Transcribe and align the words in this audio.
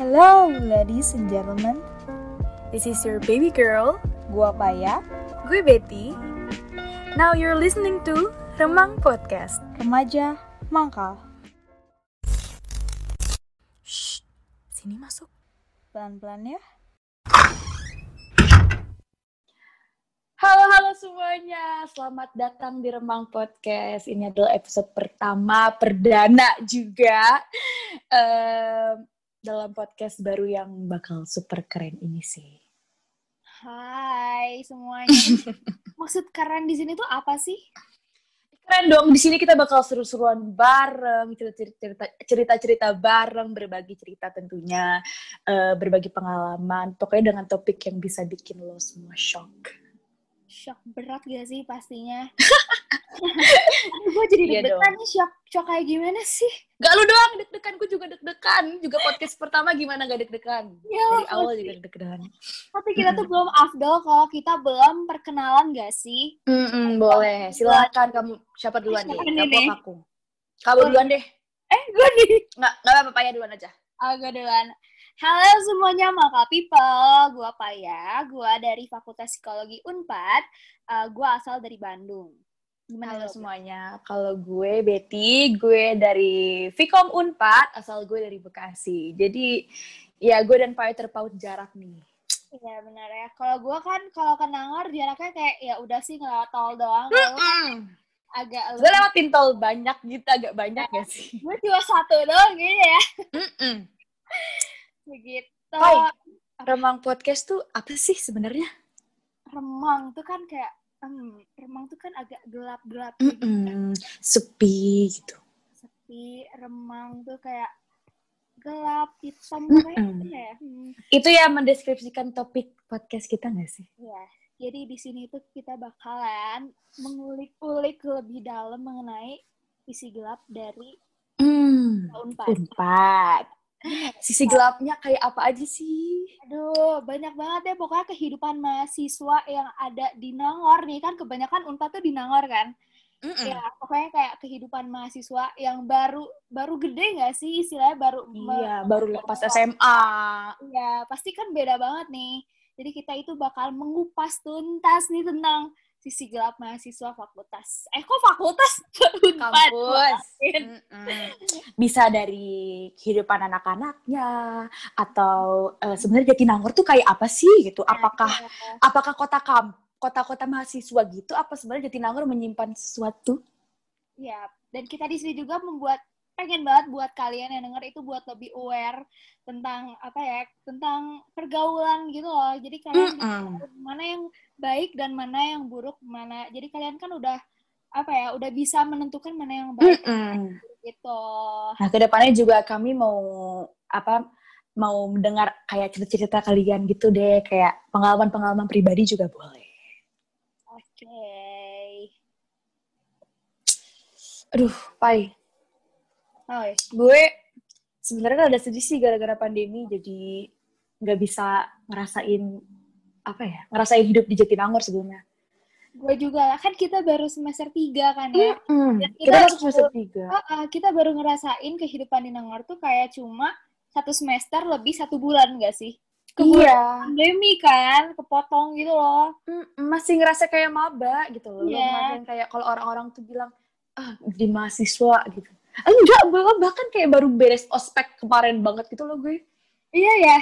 Hello, 0.00 0.48
ladies 0.48 1.12
and 1.12 1.28
gentlemen. 1.28 1.84
This 2.72 2.88
is 2.88 3.04
your 3.04 3.20
baby 3.20 3.52
girl, 3.52 4.00
Gua 4.32 4.56
Paya, 4.56 5.04
gue 5.52 5.60
Betty. 5.60 6.16
Now 7.20 7.36
you're 7.36 7.60
listening 7.60 8.00
to 8.08 8.32
Remang 8.56 8.96
Podcast. 9.04 9.60
remaja 9.76 10.40
mangkal. 10.72 11.20
Shh, 13.84 14.24
sini 14.72 14.96
masuk. 14.96 15.28
Pelan-pelan 15.92 16.56
ya. 16.56 16.77
Halo 20.38 20.70
halo 20.70 20.94
semuanya, 20.94 21.82
selamat 21.90 22.30
datang 22.30 22.78
di 22.78 22.94
Remang 22.94 23.26
Podcast. 23.26 24.06
Ini 24.06 24.30
adalah 24.30 24.54
episode 24.54 24.86
pertama 24.94 25.74
perdana 25.74 26.54
juga 26.62 27.42
em, 28.06 29.02
dalam 29.42 29.74
podcast 29.74 30.22
baru 30.22 30.46
yang 30.46 30.70
bakal 30.86 31.26
super 31.26 31.66
keren 31.66 31.98
ini 31.98 32.22
sih. 32.22 32.54
Hai 33.66 34.62
semuanya. 34.62 35.10
Maksud 35.98 36.30
keren 36.30 36.70
di 36.70 36.78
sini 36.78 36.94
tuh 36.94 37.10
apa 37.10 37.34
sih? 37.34 37.58
Keren 38.62 38.94
dong, 38.94 39.10
di 39.10 39.18
sini 39.18 39.42
kita 39.42 39.58
bakal 39.58 39.82
seru-seruan 39.82 40.54
bareng, 40.54 41.34
cerita-cerita 42.22 42.94
bareng, 42.94 43.50
berbagi 43.50 43.98
cerita 43.98 44.30
tentunya, 44.30 45.02
eh, 45.42 45.74
berbagi 45.74 46.14
pengalaman, 46.14 46.94
pokoknya 46.94 47.34
dengan 47.34 47.50
topik 47.50 47.90
yang 47.90 47.98
bisa 47.98 48.22
bikin 48.22 48.62
lo 48.62 48.78
semua 48.78 49.18
shock. 49.18 49.87
Shock 50.58 50.82
berat 50.90 51.22
gak 51.22 51.46
sih 51.46 51.62
pastinya? 51.62 52.26
gue 54.14 54.24
jadi 54.26 54.42
Iya 54.42 54.60
deg-degan 54.66 54.92
nih 54.98 55.06
shock, 55.06 55.32
shock 55.46 55.66
kayak 55.70 55.86
gimana 55.86 56.18
sih? 56.26 56.50
Gak 56.82 56.98
lu 56.98 57.02
doang 57.06 57.32
deg-degan, 57.38 57.74
gue 57.78 57.88
juga 57.90 58.04
deg-degan. 58.10 58.64
Juga 58.82 58.98
podcast 59.06 59.38
pertama 59.38 59.70
gimana 59.78 60.10
gak 60.10 60.18
deg-degan? 60.18 60.74
Ya, 60.82 61.06
Dari 61.14 61.26
awal 61.30 61.54
juga 61.62 61.78
deg-degan. 61.78 62.20
Tapi 62.74 62.90
kita 62.90 63.14
tuh 63.14 63.30
belum 63.30 63.48
afdol 63.54 64.02
kalau 64.02 64.26
kita 64.34 64.58
belum 64.58 65.06
perkenalan 65.06 65.70
gak 65.78 65.94
sih? 65.94 66.42
Mm-mm, 66.50 66.98
boleh, 66.98 67.54
silakan 67.54 68.10
kamu 68.10 68.32
siapa 68.58 68.82
duluan 68.82 69.06
deh? 69.06 69.14
Kamu 69.14 69.78
aku? 69.78 69.94
Kamu 70.66 70.90
duluan 70.90 71.06
deh. 71.06 71.22
Eh, 71.70 71.82
gue 71.94 72.08
nih. 72.18 72.50
Nggak, 72.58 72.74
nggak 72.82 72.94
apa-apa 73.06 73.20
ya 73.22 73.30
duluan 73.30 73.54
aja. 73.54 73.70
Agak 74.02 74.34
duluan. 74.34 74.74
Halo 75.18 75.50
semuanya, 75.66 76.14
Maka 76.14 76.46
People. 76.46 77.34
Gua 77.34 77.50
Paya, 77.58 78.22
gua 78.30 78.54
dari 78.62 78.86
Fakultas 78.86 79.34
Psikologi 79.34 79.82
Unpad. 79.82 80.46
Uh, 80.86 81.10
gua 81.10 81.42
asal 81.42 81.58
dari 81.58 81.74
Bandung. 81.74 82.30
Gimana 82.86 83.18
Halo 83.18 83.26
lo? 83.26 83.34
semuanya, 83.34 83.98
kalau 84.06 84.38
gue 84.38 84.78
Betty, 84.86 85.58
gue 85.58 85.98
dari 85.98 86.70
Vkom 86.70 87.10
Unpad, 87.10 87.74
asal 87.74 88.06
gue 88.06 88.30
dari 88.30 88.38
Bekasi. 88.38 89.18
Jadi 89.18 89.66
ya 90.22 90.38
gue 90.46 90.54
dan 90.54 90.78
Pai 90.78 90.94
terpaut 90.94 91.34
jarak 91.34 91.74
nih. 91.74 91.98
Iya 92.54 92.78
benar 92.86 93.10
ya. 93.10 93.28
Kalau 93.34 93.58
gua 93.58 93.82
kan 93.82 93.98
kalau 94.14 94.38
ke 94.38 94.46
Nangor 94.46 94.86
jaraknya 94.94 95.34
kayak 95.34 95.56
ya 95.58 95.74
udah 95.82 95.98
sih 95.98 96.22
ngelewat 96.22 96.48
tol 96.54 96.78
doang. 96.78 97.10
Kan 97.10 97.90
agak 98.38 98.78
Gue 98.78 98.86
lewatin 98.86 99.34
tol 99.34 99.58
banyak 99.58 99.98
gitu, 99.98 100.28
agak 100.30 100.54
banyak 100.54 100.86
gak 100.86 101.10
sih? 101.10 101.42
Gue 101.42 101.58
cuma 101.58 101.82
satu 101.82 102.22
doang 102.22 102.54
gitu 102.54 102.70
ya. 102.86 103.00
Mm-mm. 103.34 103.76
Begitu. 105.08 105.48
Pai. 105.72 105.96
Remang 106.58 106.98
podcast 106.98 107.46
tuh 107.46 107.62
apa 107.70 107.94
sih 107.94 108.12
sebenarnya? 108.12 108.66
Remang 109.48 110.12
tuh 110.12 110.20
kan 110.20 110.42
kayak 110.44 110.68
hmm, 111.00 111.40
remang 111.54 111.86
tuh 111.86 111.96
kan 111.96 112.12
agak 112.12 112.42
gelap-gelap 112.44 113.14
gitu. 113.16 113.38
Mm-mm. 113.40 113.94
Sepi 114.18 115.06
gitu. 115.08 115.38
Sepi, 115.72 116.42
remang 116.58 117.22
tuh 117.22 117.38
kayak 117.38 117.70
gelap, 118.58 119.14
hitam 119.22 119.70
pokoknya 119.70 120.02
Mm-mm. 120.02 120.18
apa 120.18 120.26
ya? 120.26 120.52
Hmm, 120.58 120.90
Itu 121.08 121.28
ya 121.30 121.46
mendeskripsikan 121.46 122.34
topik 122.34 122.74
podcast 122.84 123.30
kita 123.30 123.48
gak 123.48 123.70
sih? 123.70 123.86
ya. 123.96 124.22
Jadi 124.58 124.90
di 124.90 124.98
sini 124.98 125.30
tuh 125.30 125.38
kita 125.54 125.78
bakalan 125.78 126.74
mengulik-ulik 126.98 128.02
lebih 128.02 128.42
dalam 128.42 128.82
mengenai 128.82 129.38
isi 129.86 130.10
gelap 130.10 130.42
dari 130.50 130.98
Hmm. 131.38 132.10
Unpad. 132.10 132.50
Unpad. 132.50 133.46
Sisi 134.18 134.44
gelapnya 134.50 134.98
kayak 134.98 135.22
apa 135.22 135.54
aja 135.54 135.62
sih? 135.62 136.26
Aduh, 136.46 136.98
banyak 137.06 137.34
banget 137.38 137.62
ya 137.70 137.74
pokoknya 137.78 138.06
kehidupan 138.10 138.58
mahasiswa 138.58 139.38
yang 139.46 139.68
ada 139.78 140.10
di 140.18 140.34
Nangor 140.34 140.82
nih 140.82 140.98
kan 140.98 141.14
kebanyakan 141.14 141.70
Unpad 141.70 141.98
tuh 141.98 142.02
di 142.02 142.10
Nangor 142.10 142.44
kan. 142.50 142.74
Ya, 143.18 143.58
pokoknya 143.82 144.14
kayak 144.14 144.34
kehidupan 144.38 144.86
mahasiswa 144.90 145.50
yang 145.58 145.82
baru 145.90 146.22
baru 146.46 146.78
gede 146.78 147.18
nggak 147.18 147.34
sih 147.34 147.66
istilahnya 147.66 147.98
baru 147.98 148.30
Iya, 148.30 148.86
baru 148.86 149.06
lepas 149.10 149.42
SMA. 149.50 150.00
Iya, 150.62 151.02
pasti 151.10 151.34
kan 151.34 151.50
beda 151.50 151.82
banget 151.82 152.06
nih. 152.14 152.46
Jadi 152.78 152.90
kita 152.94 153.12
itu 153.18 153.34
bakal 153.34 153.74
mengupas 153.74 154.38
tuntas 154.38 155.10
nih 155.10 155.26
tentang 155.26 155.74
sisi 155.98 156.30
gelap 156.30 156.56
mahasiswa 156.62 157.10
fakultas. 157.12 157.90
Eh, 157.90 158.02
kok 158.06 158.20
fakultas? 158.22 158.72
Kampus. 159.42 159.72
Maafin. 159.74 160.62
Mm-mm. 160.78 161.28
Bisa 161.74 162.06
dari 162.08 162.90
kehidupan 162.94 163.50
anak-anaknya 163.50 164.28
atau 164.94 165.74
eh, 165.82 165.96
sebenarnya 165.98 166.34
Jatinangor 166.34 166.70
tuh 166.70 166.86
kayak 166.86 167.06
apa 167.06 167.26
sih 167.26 167.50
gitu? 167.66 167.82
Apakah 167.82 168.30
apakah 168.78 169.12
kota 169.18 169.38
kam 169.42 169.74
kota-kota 169.98 170.46
mahasiswa 170.46 171.02
gitu 171.10 171.34
apa 171.34 171.58
sebenarnya 171.58 171.90
Jatinangor 171.90 172.24
menyimpan 172.24 172.70
sesuatu? 172.78 173.42
Ya, 174.18 174.46
dan 174.70 174.86
kita 174.86 175.06
di 175.06 175.18
sini 175.18 175.34
juga 175.34 175.58
membuat 175.62 175.98
pengen 176.38 176.62
banget 176.62 176.86
buat 176.94 177.10
kalian 177.18 177.50
yang 177.50 177.66
denger 177.66 177.82
itu 177.90 178.00
buat 178.06 178.22
lebih 178.30 178.54
aware 178.54 179.02
tentang 179.42 179.98
apa 179.98 180.20
ya, 180.22 180.40
tentang 180.62 181.26
pergaulan 181.34 182.14
gitu 182.14 182.30
loh. 182.30 182.54
Jadi 182.62 182.78
kalian 182.78 183.18
Mm-mm. 183.18 183.58
tahu 183.58 183.66
mana 183.82 184.02
yang 184.06 184.22
baik 184.54 184.94
dan 184.94 185.18
mana 185.18 185.58
yang 185.58 185.66
buruk, 185.66 185.98
mana. 185.98 186.46
Jadi 186.54 186.70
kalian 186.70 186.94
kan 187.02 187.10
udah 187.10 187.38
apa 187.90 188.10
ya, 188.14 188.26
udah 188.38 188.50
bisa 188.54 188.86
menentukan 188.86 189.34
mana 189.34 189.66
yang 189.66 189.72
baik 189.74 189.98
Mm-mm. 189.98 190.62
gitu. 190.86 191.20
Nah, 191.82 191.88
ke 191.90 191.98
depannya 191.98 192.32
juga 192.38 192.62
kami 192.62 192.94
mau 192.94 193.18
apa 193.90 194.30
mau 194.78 195.10
mendengar 195.10 195.50
kayak 195.66 195.90
cerita-cerita 195.90 196.38
kalian 196.46 196.86
gitu 196.86 197.10
deh, 197.10 197.42
kayak 197.42 197.82
pengalaman-pengalaman 197.90 198.70
pribadi 198.70 199.02
juga 199.10 199.26
boleh. 199.26 199.66
Oke. 200.76 202.14
Aduh, 204.54 204.72
Pai, 204.96 205.34
Oh, 206.48 206.64
iya. 206.64 206.74
gue 206.74 207.20
sebenarnya 208.00 208.48
ada 208.48 208.56
sedih 208.56 208.80
sih 208.80 208.96
gara-gara 208.96 209.36
pandemi, 209.36 209.84
jadi 209.84 210.48
nggak 210.98 211.18
bisa 211.20 211.62
ngerasain 211.86 212.42
apa 213.22 213.42
ya, 213.44 213.60
ngerasain 213.68 214.02
hidup 214.02 214.24
di 214.24 214.34
Jatinangor 214.34 214.80
sebelumnya. 214.80 215.20
gue 215.88 216.14
juga 216.14 216.54
lah. 216.54 216.58
Kan 216.58 216.72
kita 216.72 217.02
baru 217.02 217.26
semester 217.26 217.68
3 217.68 218.14
kan 218.14 218.30
ya. 218.30 218.54
Dan 218.62 219.10
Kita 219.12 219.18
kita- 219.18 219.40
masuk 219.50 219.58
semester 219.60 219.90
tiga. 219.90 220.24
Ah, 220.30 220.44
ah, 220.46 220.64
kita 220.70 220.94
baru 220.94 221.10
ngerasain 221.10 221.74
kehidupan 221.74 222.22
di 222.22 222.30
Nangor 222.30 222.62
tuh 222.62 222.78
kayak 222.78 223.18
cuma 223.18 223.50
satu 223.90 224.14
semester 224.14 224.62
lebih 224.62 224.94
satu 224.94 225.18
bulan 225.18 225.58
gak 225.58 225.74
sih? 225.74 225.98
Keburu 226.38 226.62
Iya, 226.62 227.02
pandemi 227.02 227.58
kan, 227.58 228.14
kepotong 228.14 228.78
gitu 228.78 228.94
loh. 228.94 229.34
Mm, 229.50 229.90
masih 229.90 230.22
ngerasa 230.22 230.46
kayak 230.46 230.70
maba 230.70 231.26
gitu 231.34 231.50
loh. 231.50 231.66
Yang 231.66 232.30
kayak 232.30 232.46
kalau 232.46 232.62
orang-orang 232.62 233.10
tuh 233.10 233.26
bilang, 233.26 233.50
ah 233.98 234.14
di 234.22 234.46
mahasiswa 234.46 235.18
gitu. 235.34 235.50
Enggak, 235.86 236.22
belum 236.32 236.56
bahkan 236.58 236.86
kayak 236.90 237.08
baru 237.12 237.28
beres 237.30 237.68
ospek 237.70 238.18
kemarin 238.18 238.58
banget 238.62 238.90
gitu 238.90 239.06
loh 239.06 239.18
gue. 239.20 239.42
Iya 239.94 240.14
ya. 240.24 240.38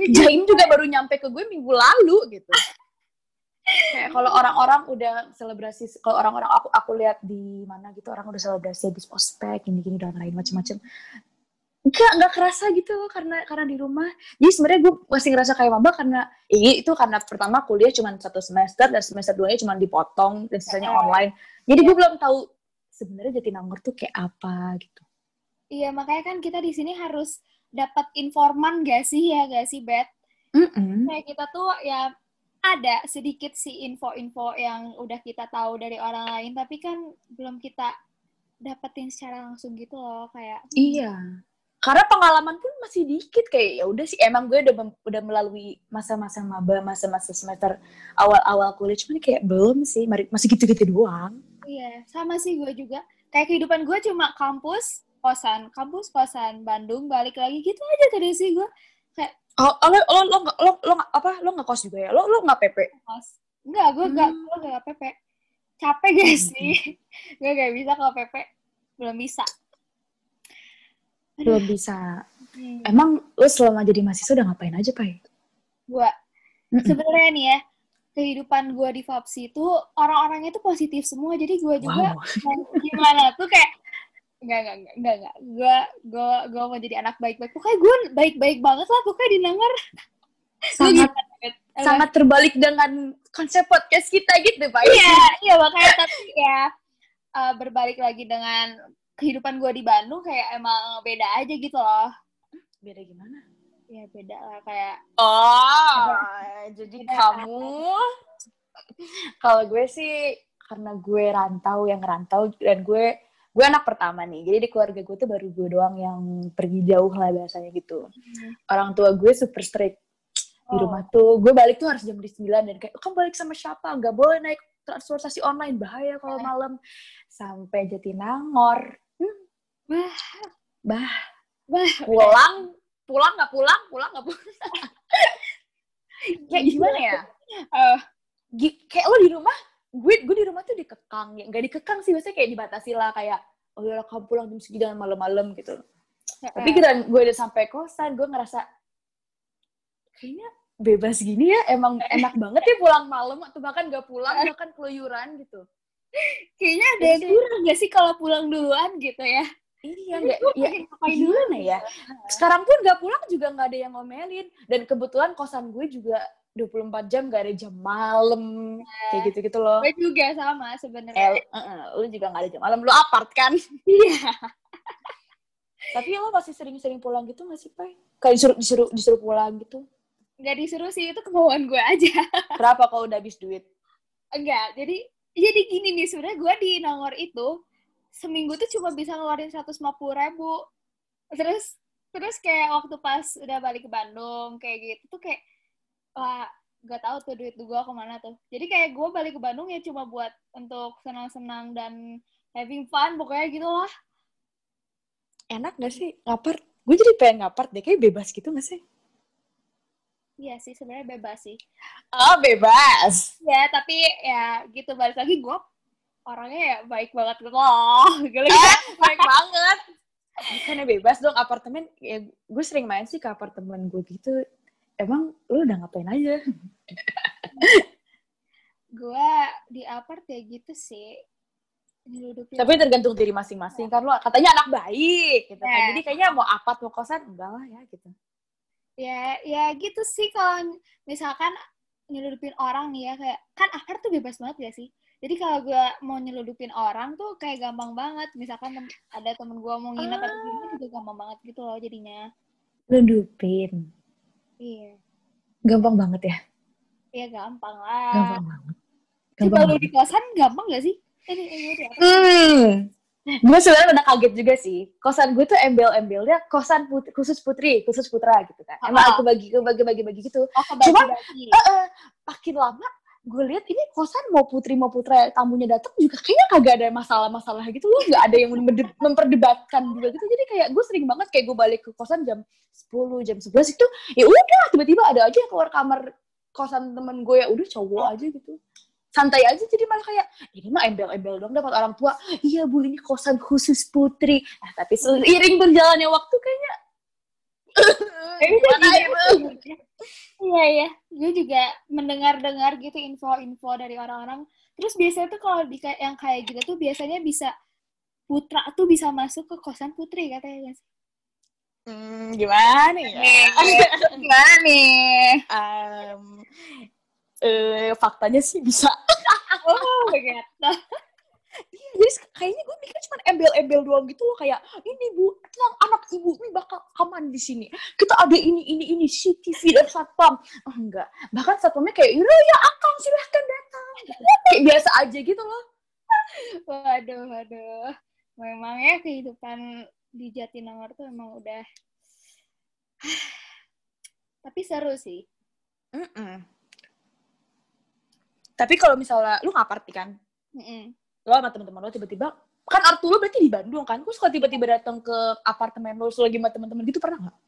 Jaim 0.00 0.48
juga 0.48 0.64
baru 0.70 0.88
nyampe 0.88 1.20
ke 1.20 1.28
gue 1.28 1.44
minggu 1.50 1.72
lalu 1.72 2.40
gitu. 2.40 2.52
kayak 3.70 4.10
kalau 4.10 4.30
orang-orang 4.34 4.80
udah 4.90 5.14
selebrasi, 5.36 5.86
kalau 6.02 6.18
orang-orang 6.18 6.50
aku 6.50 6.68
aku 6.72 6.90
lihat 6.98 7.18
di 7.22 7.62
mana 7.68 7.92
gitu 7.94 8.10
orang 8.10 8.26
udah 8.26 8.40
selebrasi 8.40 8.90
habis 8.90 9.06
ospek 9.06 9.62
gini-gini 9.68 10.00
dan 10.00 10.16
lain 10.16 10.34
macam-macam. 10.34 10.80
Enggak, 11.80 12.10
enggak 12.12 12.32
kerasa 12.36 12.64
gitu 12.76 12.92
loh 12.92 13.08
karena 13.08 13.40
karena 13.48 13.64
di 13.64 13.76
rumah. 13.80 14.08
Jadi 14.36 14.52
sebenarnya 14.52 14.80
gue 14.84 14.94
masih 15.08 15.28
ngerasa 15.32 15.52
kayak 15.56 15.70
maba 15.72 15.90
karena 15.96 16.20
iya 16.50 16.72
itu 16.82 16.92
karena 16.92 17.16
pertama 17.24 17.64
kuliah 17.64 17.88
cuma 17.94 18.12
satu 18.20 18.40
semester 18.42 18.90
dan 18.90 19.00
semester 19.00 19.32
duanya 19.32 19.56
cuma 19.60 19.74
dipotong 19.78 20.44
dan 20.50 20.58
sisanya 20.60 20.90
Eh. 20.92 21.00
online. 21.00 21.30
Jadi 21.64 21.80
gue 21.80 21.94
belum 21.94 22.14
tahu 22.20 22.36
sebenarnya 23.00 23.40
Jatinangor 23.40 23.80
tuh 23.80 23.96
kayak 23.96 24.12
apa 24.12 24.76
gitu. 24.76 25.02
Iya, 25.72 25.88
makanya 25.96 26.34
kan 26.34 26.36
kita 26.44 26.60
di 26.60 26.76
sini 26.76 26.92
harus 26.92 27.40
dapat 27.72 28.10
informan 28.18 28.84
gak 28.84 29.08
sih 29.08 29.32
ya 29.32 29.48
gak 29.48 29.70
sih, 29.70 29.80
Bet? 29.80 30.10
Mm-mm. 30.52 31.06
Kayak 31.08 31.24
kita 31.30 31.44
tuh 31.54 31.70
ya 31.80 32.12
ada 32.60 33.00
sedikit 33.08 33.56
sih 33.56 33.88
info-info 33.88 34.52
yang 34.58 34.92
udah 35.00 35.22
kita 35.24 35.48
tahu 35.48 35.80
dari 35.80 35.96
orang 35.96 36.28
lain, 36.28 36.52
tapi 36.52 36.76
kan 36.76 36.98
belum 37.32 37.56
kita 37.56 37.88
dapetin 38.60 39.08
secara 39.08 39.40
langsung 39.48 39.72
gitu 39.78 39.96
loh, 39.96 40.28
kayak 40.36 40.60
Iya. 40.76 41.40
karena 41.80 42.04
pengalaman 42.12 42.60
pun 42.60 42.68
masih 42.84 43.08
dikit 43.08 43.48
kayak 43.48 43.80
ya 43.80 43.84
udah 43.88 44.04
sih 44.04 44.20
emang 44.20 44.52
gue 44.52 44.60
udah 44.68 44.76
udah 45.00 45.22
melalui 45.24 45.80
masa-masa 45.88 46.44
maba 46.44 46.84
masa-masa 46.84 47.32
semester 47.32 47.80
awal-awal 48.20 48.76
kuliah 48.76 49.00
cuman 49.00 49.16
kayak 49.16 49.40
belum 49.48 49.88
sih 49.88 50.04
masih 50.04 50.52
gitu-gitu 50.52 50.84
doang 50.92 51.40
Iya, 51.70 52.02
sama 52.04 52.34
sih 52.36 52.58
gue 52.58 52.72
juga. 52.74 52.98
Kayak 53.30 53.46
kehidupan 53.46 53.86
gue 53.86 53.98
cuma 54.02 54.34
kampus, 54.34 55.06
kosan, 55.22 55.70
kampus, 55.70 56.10
kosan, 56.10 56.66
Bandung, 56.66 57.06
balik 57.06 57.38
lagi 57.38 57.62
gitu 57.62 57.78
aja 57.78 58.06
tadi 58.10 58.30
sih 58.34 58.50
gue. 58.50 58.66
oh, 59.60 59.74
oh, 59.76 59.88
lo 59.88 59.98
lo 60.00 60.20
lo 60.24 60.36
nggak- 60.40 60.58
lo 60.58 60.70
lo 60.80 60.92
nggak- 60.96 61.12
apa 61.12 61.30
lo 61.44 61.50
nggak 61.52 61.68
kos 61.68 61.84
juga 61.84 61.98
ya 62.00 62.10
lo 62.10 62.24
lo 62.24 62.40
nggak 62.40 62.58
pp 62.60 62.78
Kos. 63.04 63.26
Enggak, 63.60 63.88
gue 63.92 64.06
enggak, 64.08 64.30
Hmm. 64.30 64.40
gue 64.40 64.56
enggak 64.58 64.82
PP. 64.82 65.02
Capek 65.76 66.10
gak 66.12 66.32
sih? 66.40 66.72
gue 67.40 67.50
gak 67.52 67.72
bisa 67.72 67.90
kalau 67.92 68.12
PP. 68.12 68.34
Belum 68.96 69.16
bisa. 69.16 69.44
belum 71.36 71.64
bisa 71.64 72.24
Hmm. 72.50 72.82
emang 72.84 73.10
lo 73.32 73.46
selama 73.46 73.80
jadi 73.80 74.02
mahasiswa 74.02 74.34
udah 74.34 74.46
ngapain 74.48 74.74
aja 74.74 74.90
pai 74.90 75.22
Gue, 75.86 76.10
sebenarnya 76.72 77.30
nih 77.30 77.44
ya, 77.46 77.58
kehidupan 78.16 78.74
gue 78.74 78.88
di 79.00 79.02
FAPSI 79.06 79.54
itu 79.54 79.64
orang-orangnya 79.94 80.50
tuh 80.56 80.64
positif 80.64 81.06
semua. 81.06 81.38
Jadi 81.38 81.60
gue 81.62 81.76
juga 81.82 82.14
wow 82.14 82.18
mau 82.46 82.58
gimana 82.78 83.34
tuh 83.36 83.48
kayak 83.50 83.70
Enggak, 84.40 84.56
enggak, 84.64 84.76
enggak, 84.80 84.94
enggak, 84.96 85.14
enggak. 85.20 85.36
Gue, 85.44 85.76
gue, 86.16 86.30
gue 86.48 86.62
mau 86.64 86.78
jadi 86.80 86.94
anak 87.04 87.20
baik-baik. 87.20 87.52
Pokoknya 87.52 87.76
gue 87.76 87.94
baik-baik 88.16 88.58
banget 88.64 88.88
lah. 88.88 89.00
Pokoknya 89.04 89.30
di 89.36 89.38
Nangor. 89.44 89.74
sangat 90.76 91.08
Sangat. 91.08 91.54
sangat 91.80 92.08
terbalik 92.12 92.54
dengan 92.56 93.16
konsep 93.32 93.64
podcast 93.64 94.12
kita 94.12 94.32
gitu 94.44 94.68
pak 94.68 94.82
Iya, 94.84 95.16
iya 95.40 95.54
makanya 95.56 95.92
tapi 96.04 96.22
ya 96.36 96.60
eh, 97.32 97.52
berbalik 97.56 97.96
lagi 97.96 98.24
dengan 98.28 98.76
kehidupan 99.16 99.56
gue 99.60 99.72
di 99.72 99.82
Bandung 99.84 100.20
kayak 100.20 100.56
emang 100.56 101.00
beda 101.04 101.26
aja 101.40 101.54
gitu 101.56 101.76
loh. 101.76 102.12
beda 102.80 103.00
gimana 103.04 103.36
Ya 103.90 104.06
beda 104.06 104.38
lah 104.38 104.60
kayak 104.62 104.96
Oh, 105.18 106.14
jadi 106.70 106.98
Beda. 107.02 107.10
kamu 107.10 107.74
kalau 109.42 109.62
gue 109.66 109.84
sih 109.84 110.38
karena 110.62 110.94
gue 110.94 111.24
rantau 111.28 111.90
yang 111.90 111.98
rantau 111.98 112.54
dan 112.54 112.86
gue 112.86 113.18
gue 113.50 113.64
anak 113.66 113.82
pertama 113.82 114.22
nih. 114.22 114.46
Jadi 114.46 114.58
di 114.62 114.68
keluarga 114.70 115.02
gue 115.02 115.16
tuh 115.18 115.26
baru 115.26 115.50
gue 115.50 115.68
doang 115.68 115.98
yang 115.98 116.20
pergi 116.54 116.86
jauh 116.86 117.10
lah 117.10 117.34
bahasanya 117.34 117.74
gitu. 117.74 118.06
Orang 118.70 118.94
tua 118.94 119.10
gue 119.12 119.32
super 119.34 119.60
strict 119.60 119.98
di 119.98 120.06
Oh. 120.70 120.86
rumah 120.86 121.02
tuh. 121.10 121.42
Gue 121.42 121.50
balik 121.50 121.82
tuh 121.82 121.90
harus 121.90 122.06
jam 122.06 122.14
9 122.14 122.30
dan 122.62 122.78
kayak 122.78 122.94
kamu 122.94 123.14
balik 123.18 123.34
sama 123.34 123.58
siapa? 123.58 123.90
Gak 123.98 124.14
boleh 124.14 124.38
naik 124.38 124.62
transportasi 124.86 125.42
online 125.42 125.74
bahaya 125.74 126.14
kalau 126.22 126.38
malam 126.38 126.78
sampai 127.26 127.90
Jatinangor. 127.90 128.78
Hmm, 129.18 129.38
Wah, 129.90 130.14
bah, 130.80 131.10
wah, 131.66 131.90
pulang 132.06 132.78
pulang 133.10 133.34
nggak 133.34 133.50
pulang 133.50 133.80
pulang 133.90 134.10
nggak 134.14 134.26
pulang. 134.30 134.46
Kayak 136.46 136.64
gimana 136.70 136.98
ya? 137.02 137.20
Gi- 138.54 138.86
kayak 138.86 139.06
lo 139.10 139.16
di 139.18 139.30
rumah 139.34 139.58
gue 139.90 140.14
gue 140.22 140.36
di 140.38 140.46
rumah 140.46 140.62
tuh 140.62 140.78
dikekang 140.78 141.42
ya. 141.42 141.44
Nggak 141.50 141.62
dikekang 141.66 141.98
sih 142.06 142.14
biasanya 142.14 142.34
kayak 142.38 142.50
dibatasi 142.54 142.90
lah 142.94 143.10
kayak 143.10 143.42
oh 143.74 143.82
ya 143.82 144.06
kamu 144.06 144.22
pulang 144.30 144.46
jam 144.46 144.62
segini 144.62 144.86
jangan 144.86 145.02
malam-malam 145.02 145.58
gitu. 145.58 145.82
Tapi 146.38 146.70
kira 146.70 147.02
gue 147.02 147.20
udah 147.26 147.36
sampai 147.36 147.66
kosan 147.66 148.14
gue 148.14 148.28
ngerasa 148.28 148.62
kayaknya 150.20 150.48
bebas 150.80 151.20
gini 151.20 151.52
ya 151.52 151.76
emang 151.76 152.00
enak 152.00 152.40
banget 152.40 152.62
ya 152.64 152.76
pulang 152.80 153.04
malam 153.08 153.40
atau 153.44 153.60
bahkan 153.60 153.92
gak 153.92 154.08
pulang 154.08 154.32
bahkan 154.48 154.72
keluyuran 154.72 155.36
gitu. 155.40 155.60
Kayaknya 156.56 156.86
ada 156.96 157.06
yang 157.16 157.22
kurang 157.28 157.60
gak 157.68 157.78
sih 157.78 157.90
kalau 157.92 158.12
pulang 158.16 158.48
duluan 158.48 158.96
gitu 158.96 159.20
ya? 159.20 159.44
Iya 159.80 160.16
nggak 160.20 160.38
ya 160.56 160.68
ngapain 160.86 161.16
dulu 161.20 161.40
gimana 161.50 161.58
ya? 161.58 161.78
Sekarang 162.30 162.62
pun 162.62 162.76
gak 162.86 163.00
pulang 163.02 163.22
juga 163.26 163.46
nggak 163.50 163.68
ada 163.72 163.78
yang 163.78 163.92
ngomelin. 163.96 164.46
Dan 164.70 164.86
kebetulan 164.86 165.34
kosan 165.34 165.74
gue 165.74 165.88
juga 165.90 166.20
24 166.54 167.10
jam 167.10 167.26
gak 167.30 167.42
ada 167.46 167.54
jam 167.54 167.74
malam. 167.74 168.78
Kayak 169.10 169.22
gitu 169.32 169.38
gitu 169.50 169.58
loh. 169.58 169.80
Gue 169.82 169.94
juga 169.98 170.26
sama 170.36 170.74
eh, 170.74 170.78
sebenarnya. 170.78 171.28
uh, 171.50 171.58
uh, 171.58 171.82
lu 171.98 172.06
juga 172.12 172.30
gak 172.30 172.42
ada 172.46 172.50
jam 172.50 172.62
malam. 172.62 172.78
Lu 172.84 172.92
apart 172.92 173.30
kan? 173.34 173.52
Iya. 173.86 174.30
tapi 175.96 176.12
lo 176.12 176.30
masih 176.30 176.54
sering-sering 176.54 177.00
pulang 177.00 177.26
gitu 177.26 177.48
gak 177.48 177.58
sih 177.58 177.72
Pai? 177.72 177.96
kayak 178.20 178.36
disuruh 178.36 178.56
disuruh 178.60 178.88
disuruh 178.92 179.20
pulang 179.20 179.56
gitu? 179.58 179.82
Gak 180.36 180.56
disuruh 180.60 180.92
sih 180.92 181.08
itu 181.10 181.20
kemauan 181.24 181.64
gue 181.66 181.80
aja. 181.80 182.14
kenapa 182.60 182.86
kalau 182.92 183.08
udah 183.08 183.18
habis 183.18 183.40
duit? 183.40 183.64
Enggak, 184.30 184.76
jadi 184.76 185.08
jadi 185.34 185.60
gini 185.66 185.88
nih 185.96 186.06
sebenarnya 186.06 186.36
gue 186.38 186.54
di 186.60 186.70
Nangor 186.84 187.14
itu 187.16 187.64
seminggu 188.12 188.54
tuh 188.60 188.68
cuma 188.78 188.90
bisa 188.94 189.14
ngeluarin 189.16 189.50
150 189.50 189.80
ribu. 190.16 190.52
Terus 191.34 191.78
terus 192.14 192.36
kayak 192.42 192.74
waktu 192.74 192.96
pas 192.98 193.26
udah 193.38 193.58
balik 193.62 193.86
ke 193.86 193.90
Bandung 193.90 194.58
kayak 194.58 194.78
gitu 194.82 195.04
tuh 195.14 195.20
kayak 195.22 195.40
wah 196.16 196.46
gak 196.82 197.02
tahu 197.04 197.16
tuh 197.26 197.34
duit 197.38 197.54
gue 197.56 197.80
ke 197.88 197.92
mana 197.94 198.18
tuh. 198.24 198.34
Jadi 198.52 198.64
kayak 198.72 198.88
gue 198.96 199.08
balik 199.12 199.32
ke 199.38 199.42
Bandung 199.42 199.68
ya 199.70 199.80
cuma 199.84 200.04
buat 200.08 200.32
untuk 200.56 200.98
senang-senang 201.04 201.72
dan 201.76 202.18
having 202.56 202.86
fun 202.90 203.14
pokoknya 203.20 203.46
gitu 203.52 203.68
lah. 203.68 203.92
enak 205.56 205.74
gak 205.82 205.92
sih 205.98 206.10
ngapart 206.26 206.60
gue 206.86 206.94
jadi 207.00 207.12
pengen 207.20 207.36
ngapart 207.44 207.70
deh 207.74 207.82
kayak 207.86 208.00
bebas 208.04 208.28
gitu 208.36 208.48
gak 208.56 208.66
sih 208.70 208.80
Iya 210.40 210.56
sih 210.64 210.72
sebenarnya 210.72 211.06
bebas 211.20 211.38
sih. 211.44 211.56
oh 212.16 212.34
bebas 212.40 213.14
Ya 213.44 213.60
tapi 213.74 213.96
ya 214.24 214.64
gitu 214.72 214.92
balik 214.96 215.16
lagi 215.20 215.34
gue 215.44 215.56
orangnya 216.24 216.60
ya 216.60 216.78
baik 216.84 217.10
banget 217.16 217.36
gitu 217.42 217.50
loh. 217.52 218.08
Gila, 218.24 218.48
ah, 218.48 218.80
baik 219.00 219.20
banget. 219.32 219.78
Bukannya 220.40 220.84
bebas 220.88 221.20
dong 221.20 221.36
apartemen 221.36 221.84
ya 222.00 222.24
gue 222.24 222.64
sering 222.64 222.88
main 222.88 223.04
sih 223.04 223.20
ke 223.20 223.28
apartemen 223.28 223.92
gue 223.92 224.00
gitu. 224.08 224.32
Emang 224.96 225.32
lu 225.48 225.58
udah 225.64 225.76
ngapain 225.80 226.08
aja? 226.12 226.40
Gue 229.00 229.32
di 229.70 229.80
apart 229.88 230.26
ya 230.28 230.40
gitu 230.44 230.76
sih. 230.76 231.16
Nyeludupin 232.04 232.58
tapi 232.58 232.76
tergantung 232.76 233.16
diri 233.16 233.32
masing-masing. 233.32 233.88
Kan 233.88 234.04
lu 234.04 234.12
katanya 234.20 234.52
anak 234.60 234.68
baik 234.68 235.48
gitu 235.48 235.62
kan. 235.62 235.72
Ya. 235.72 235.86
jadi 235.92 236.00
kayaknya 236.04 236.28
mau 236.36 236.44
apart 236.44 236.84
mau 236.84 236.92
kosan 236.92 237.24
enggak 237.32 237.48
lah 237.48 237.64
ya 237.64 237.80
gitu. 237.88 238.08
Ya 239.00 239.40
ya 239.46 239.64
gitu 239.80 240.04
sih 240.04 240.28
kalau 240.36 240.76
misalkan 241.08 241.52
nyeludupin 242.10 242.52
orang 242.60 242.90
nih 242.92 243.08
ya 243.08 243.14
kayak 243.16 243.40
kan 243.56 243.68
apart 243.72 244.02
tuh 244.02 244.12
bebas 244.12 244.36
banget 244.36 244.68
ya 244.68 244.70
sih 244.74 244.88
jadi 245.20 245.34
kalau 245.36 245.58
gue 245.60 245.76
mau 246.00 246.16
nyeludupin 246.16 246.68
orang 246.70 247.12
tuh 247.14 247.36
kayak 247.36 247.60
gampang 247.62 247.92
banget 247.92 248.28
misalkan 248.34 248.72
tem- 248.72 248.88
ada 249.10 249.30
temen 249.34 249.58
gue 249.58 249.74
mau 249.76 249.92
nginep 249.92 250.16
atau 250.18 250.38
gimana 250.38 250.72
juga 250.74 250.88
gampang 250.90 251.16
banget 251.18 251.38
gitu 251.44 251.60
loh 251.60 251.76
jadinya 251.76 252.20
Lundupin. 252.86 253.86
iya 254.56 254.96
Gampang 255.60 255.94
banget 255.94 256.22
ya. 256.24 256.36
iya 257.12 257.26
gampang 257.28 257.76
lah 257.76 258.12
Gampang 258.12 258.44
banget. 258.46 258.74
coba 258.74 259.38
Gampang 259.38 259.60
lu 259.60 259.68
banget. 259.70 259.80
di 259.80 259.88
kosan 259.90 260.24
gampang 260.34 260.66
gak 260.66 260.82
sih 260.82 260.96
apart. 261.22 261.94
Hmm. 262.00 262.66
Gue 263.22 263.58
sebenarnya 263.60 263.92
udah 263.92 264.06
kaget 264.08 264.32
juga 264.34 264.54
sih. 264.56 264.90
Kosan 264.96 265.36
gue 265.36 265.44
tuh 265.44 265.54
embel-embelnya 265.54 266.40
kosan 266.48 266.88
put- 266.88 267.12
khusus 267.12 267.38
putri, 267.38 267.84
khusus 267.84 268.08
putra 268.08 268.42
gitu 268.42 268.64
kan. 268.64 268.80
Emang 268.82 269.04
Ah. 269.04 269.12
aku 269.14 269.22
bagi 269.22 269.46
ke 269.46 269.60
bagi-bagi 269.60 270.24
gitu. 270.24 270.42
oh 270.42 270.64
kebagi-bagi 270.66 271.46
Eh, 271.46 271.64
eh, 271.68 271.84
makin 272.24 272.54
lama 272.56 272.88
gue 273.20 273.42
lihat 273.52 273.68
ini 273.68 273.82
kosan 273.92 274.32
mau 274.32 274.48
putri 274.48 274.72
mau 274.80 274.88
putra 274.88 275.28
tamunya 275.36 275.76
datang 275.76 275.92
juga 276.00 276.16
kayaknya 276.24 276.46
kagak 276.56 276.74
ada 276.80 276.88
masalah-masalah 276.88 277.64
gitu 277.68 277.84
loh. 277.84 278.00
Nggak 278.08 278.22
ada 278.32 278.36
yang 278.40 278.50
memperdebatkan 278.96 279.82
juga 279.92 280.08
gitu. 280.16 280.24
Jadi 280.24 280.44
kayak 280.48 280.68
gue 280.72 280.84
sering 280.88 281.04
banget 281.04 281.28
kayak 281.28 281.44
gue 281.44 281.56
balik 281.56 281.80
ke 281.84 281.90
kosan 281.92 282.24
jam 282.24 282.40
10 282.72 283.28
jam 283.28 283.36
11 283.36 283.76
itu 283.76 283.86
ya 284.16 284.24
udah 284.24 284.62
tiba-tiba 284.72 285.02
ada 285.04 285.20
aja 285.28 285.36
yang 285.36 285.50
keluar 285.52 285.68
kamar 285.68 286.16
kosan 286.50 286.96
temen 286.96 287.20
gue 287.20 287.36
ya 287.44 287.46
udah 287.52 287.66
cowok 287.68 288.04
aja 288.16 288.26
gitu. 288.32 288.52
Santai 289.10 289.42
aja 289.42 289.64
jadi 289.66 289.84
malah 289.90 290.06
kayak 290.06 290.26
ini 290.56 290.68
mah 290.70 290.86
embel-embel 290.86 291.36
dong 291.44 291.52
dapat 291.52 291.72
orang 291.76 291.92
tua. 291.98 292.16
Iya 292.40 292.64
bu 292.64 292.80
ini 292.88 292.96
kosan 293.04 293.36
khusus 293.36 293.84
putri. 293.92 294.40
Nah, 294.64 294.72
tapi 294.80 294.96
seiring 294.96 295.60
berjalannya 295.60 296.08
waktu 296.08 296.36
kayaknya 296.40 296.72
itu 298.48 298.68
Iya 300.40 300.64
ya, 300.72 300.88
gue 301.20 301.30
juga 301.36 301.60
mendengar-dengar 301.92 302.80
gitu 302.80 302.96
info-info 302.96 303.76
dari 303.76 304.00
orang-orang. 304.00 304.48
Terus 304.72 304.96
biasanya 304.96 305.28
tuh 305.36 305.40
kalau 305.44 305.68
di 305.68 305.76
kayak- 305.76 306.00
yang 306.00 306.16
kayak 306.16 306.48
gitu 306.48 306.72
tuh 306.72 306.76
biasanya 306.80 307.20
bisa 307.20 307.52
putra 308.24 308.64
tuh 308.72 308.88
bisa 308.88 309.12
masuk 309.12 309.44
ke 309.44 309.56
kosan 309.60 309.92
putri 309.92 310.32
katanya 310.32 310.72
guys. 310.72 310.80
Hmm, 311.84 312.32
gimana 312.36 312.96
ya? 312.96 313.20
Gimana 314.20 314.54
nih? 314.64 315.44
Em, 315.48 316.22
eh, 317.44 317.92
faktanya 318.00 318.40
sih 318.40 318.64
bisa. 318.64 318.88
Oh, 319.60 320.08
gitu. 321.70 321.94
Jadi 321.98 322.12
kayaknya 322.36 322.62
gue 322.62 322.76
mikir 322.82 322.96
cuma 323.08 323.16
embel-embel 323.26 323.80
doang 323.82 324.04
gitu 324.06 324.22
loh 324.22 324.36
kayak 324.38 324.60
ini 324.86 325.06
bu, 325.18 325.34
tenang 325.50 325.74
anak 325.88 326.02
ibu 326.14 326.30
ini 326.38 326.48
bakal 326.54 326.78
aman 327.02 327.30
di 327.30 327.40
sini. 327.40 327.66
Kita 327.98 328.14
ada 328.18 328.36
ini 328.36 328.62
ini 328.66 328.84
ini 328.94 329.06
CCTV 329.06 329.60
dan 329.74 329.86
satpam. 329.90 330.38
Oh, 330.40 330.76
enggak, 330.78 331.08
bahkan 331.34 331.56
satpamnya 331.58 331.94
kayak 331.94 332.14
ya 332.14 332.24
ya 332.24 332.56
akang 332.64 332.96
silahkan 333.02 333.44
datang. 333.44 333.86
Gitu. 334.00 334.22
Kayak 334.22 334.62
biasa 334.66 334.90
aja 335.02 335.18
gitu 335.18 335.42
loh. 335.42 335.64
Waduh, 336.70 337.22
waduh. 337.26 337.90
Memangnya 338.38 339.02
kehidupan 339.02 339.86
di 340.10 340.30
Jatinangor 340.34 340.90
tuh 340.98 341.06
emang 341.06 341.38
udah 341.38 341.62
tapi 344.44 344.60
seru 344.66 344.94
sih 344.98 345.22
Mm-mm. 345.90 346.42
Tapi 348.54 348.74
kalau 348.76 348.94
misalnya 348.94 349.40
lu 349.42 349.50
nggak 349.50 349.88
kan, 349.90 350.14
Mm-mm. 350.52 350.92
Lo 351.30 351.38
sama 351.38 351.50
teman-teman 351.54 351.80
lo 351.86 351.90
tiba-tiba 351.94 352.26
kan 352.66 352.82
Artu 352.86 353.06
lo 353.10 353.18
berarti 353.22 353.38
di 353.42 353.50
Bandung 353.50 353.82
kan? 353.86 354.02
Terus 354.02 354.18
kalau 354.18 354.30
tiba-tiba 354.34 354.66
datang 354.78 354.98
ke 355.02 355.16
apartemen 355.42 355.94
lo, 355.98 356.10
lagi 356.10 356.36
sama 356.38 356.50
teman-teman 356.50 356.82
gitu 356.86 356.98
pernah 356.98 357.18
nggak? 357.30 357.38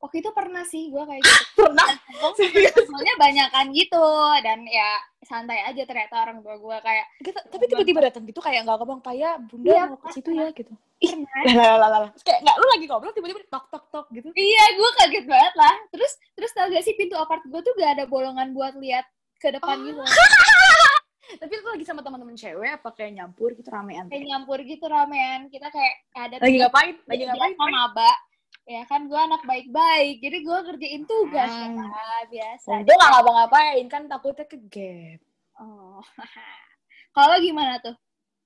waktu 0.00 0.24
itu 0.24 0.30
pernah 0.32 0.64
sih 0.64 0.88
gue 0.88 1.02
kayak 1.04 1.20
gitu 1.20 1.60
Pernah. 1.60 1.86
soalnya 2.88 3.14
banyak 3.20 3.48
kan 3.52 3.66
gitu 3.68 4.06
dan 4.40 4.64
ya 4.64 4.96
santai 5.28 5.60
aja 5.68 5.84
ternyata 5.84 6.24
orang 6.24 6.40
tua 6.40 6.56
gue 6.56 6.76
kayak 6.80 7.04
Gitu, 7.20 7.36
tapi 7.36 7.64
tiba-tiba 7.68 8.00
datang 8.08 8.24
gitu 8.24 8.40
kayak 8.40 8.64
nggak 8.64 8.80
ngomong 8.80 9.04
paya 9.04 9.36
bunda 9.44 9.68
Iya, 9.68 9.92
mau 9.92 10.00
ke 10.00 10.08
situ 10.16 10.32
ya 10.32 10.48
gitu. 10.56 10.72
Lah 11.84 12.08
Kayak 12.24 12.40
nggak 12.40 12.56
lu 12.56 12.66
lagi 12.72 12.84
ngobrol 12.88 13.12
tiba-tiba 13.12 13.40
tok 13.52 13.64
tok 13.68 13.84
tok 13.92 14.06
gitu. 14.16 14.28
Iya, 14.32 14.64
gue 14.80 14.88
kaget 15.04 15.24
banget 15.28 15.54
lah. 15.60 15.74
Terus 15.92 16.12
terus 16.32 16.50
tau 16.56 16.66
gak 16.72 16.84
sih 16.84 16.96
pintu 16.96 17.20
apart 17.20 17.44
gue 17.44 17.60
tuh 17.60 17.72
gak 17.76 18.00
ada 18.00 18.04
bolongan 18.08 18.56
buat 18.56 18.72
lihat 18.80 19.04
ke 19.36 19.52
depan 19.52 19.76
Oh. 19.76 19.84
gitu. 19.84 20.00
Tapi 21.38 21.52
lu 21.52 21.68
lagi 21.70 21.84
sama 21.84 22.00
teman-teman 22.00 22.34
cewek 22.34 22.70
apa 22.74 22.88
kayak 22.90 23.12
nyampur 23.14 23.54
gitu 23.54 23.68
ramean? 23.68 24.08
Kayak 24.08 24.24
nyampur 24.26 24.58
gitu 24.64 24.84
ramean. 24.86 25.46
Kita 25.46 25.70
kayak 25.70 25.94
ada 26.16 26.34
Lagi 26.40 26.56
ngapain? 26.58 26.94
Lagi 27.06 27.22
ngapain? 27.28 27.52
sama 27.54 27.70
maba. 27.70 28.12
Ya 28.66 28.82
kan 28.86 29.06
gue 29.06 29.18
anak 29.18 29.42
baik-baik. 29.42 30.16
Jadi 30.18 30.36
gue 30.40 30.58
kerjain 30.66 31.02
tugas 31.04 31.50
Hmm. 31.50 31.78
ya, 31.78 32.18
biasa. 32.26 32.70
Gue 32.82 32.94
nggak 32.94 33.10
ngapa-ngapain 33.12 33.84
kan 33.86 34.02
takutnya 34.06 34.46
ke 34.46 34.58
gap. 34.70 35.20
Oh. 35.58 36.02
Kalau 37.16 37.36
gimana 37.38 37.78
tuh? 37.78 37.94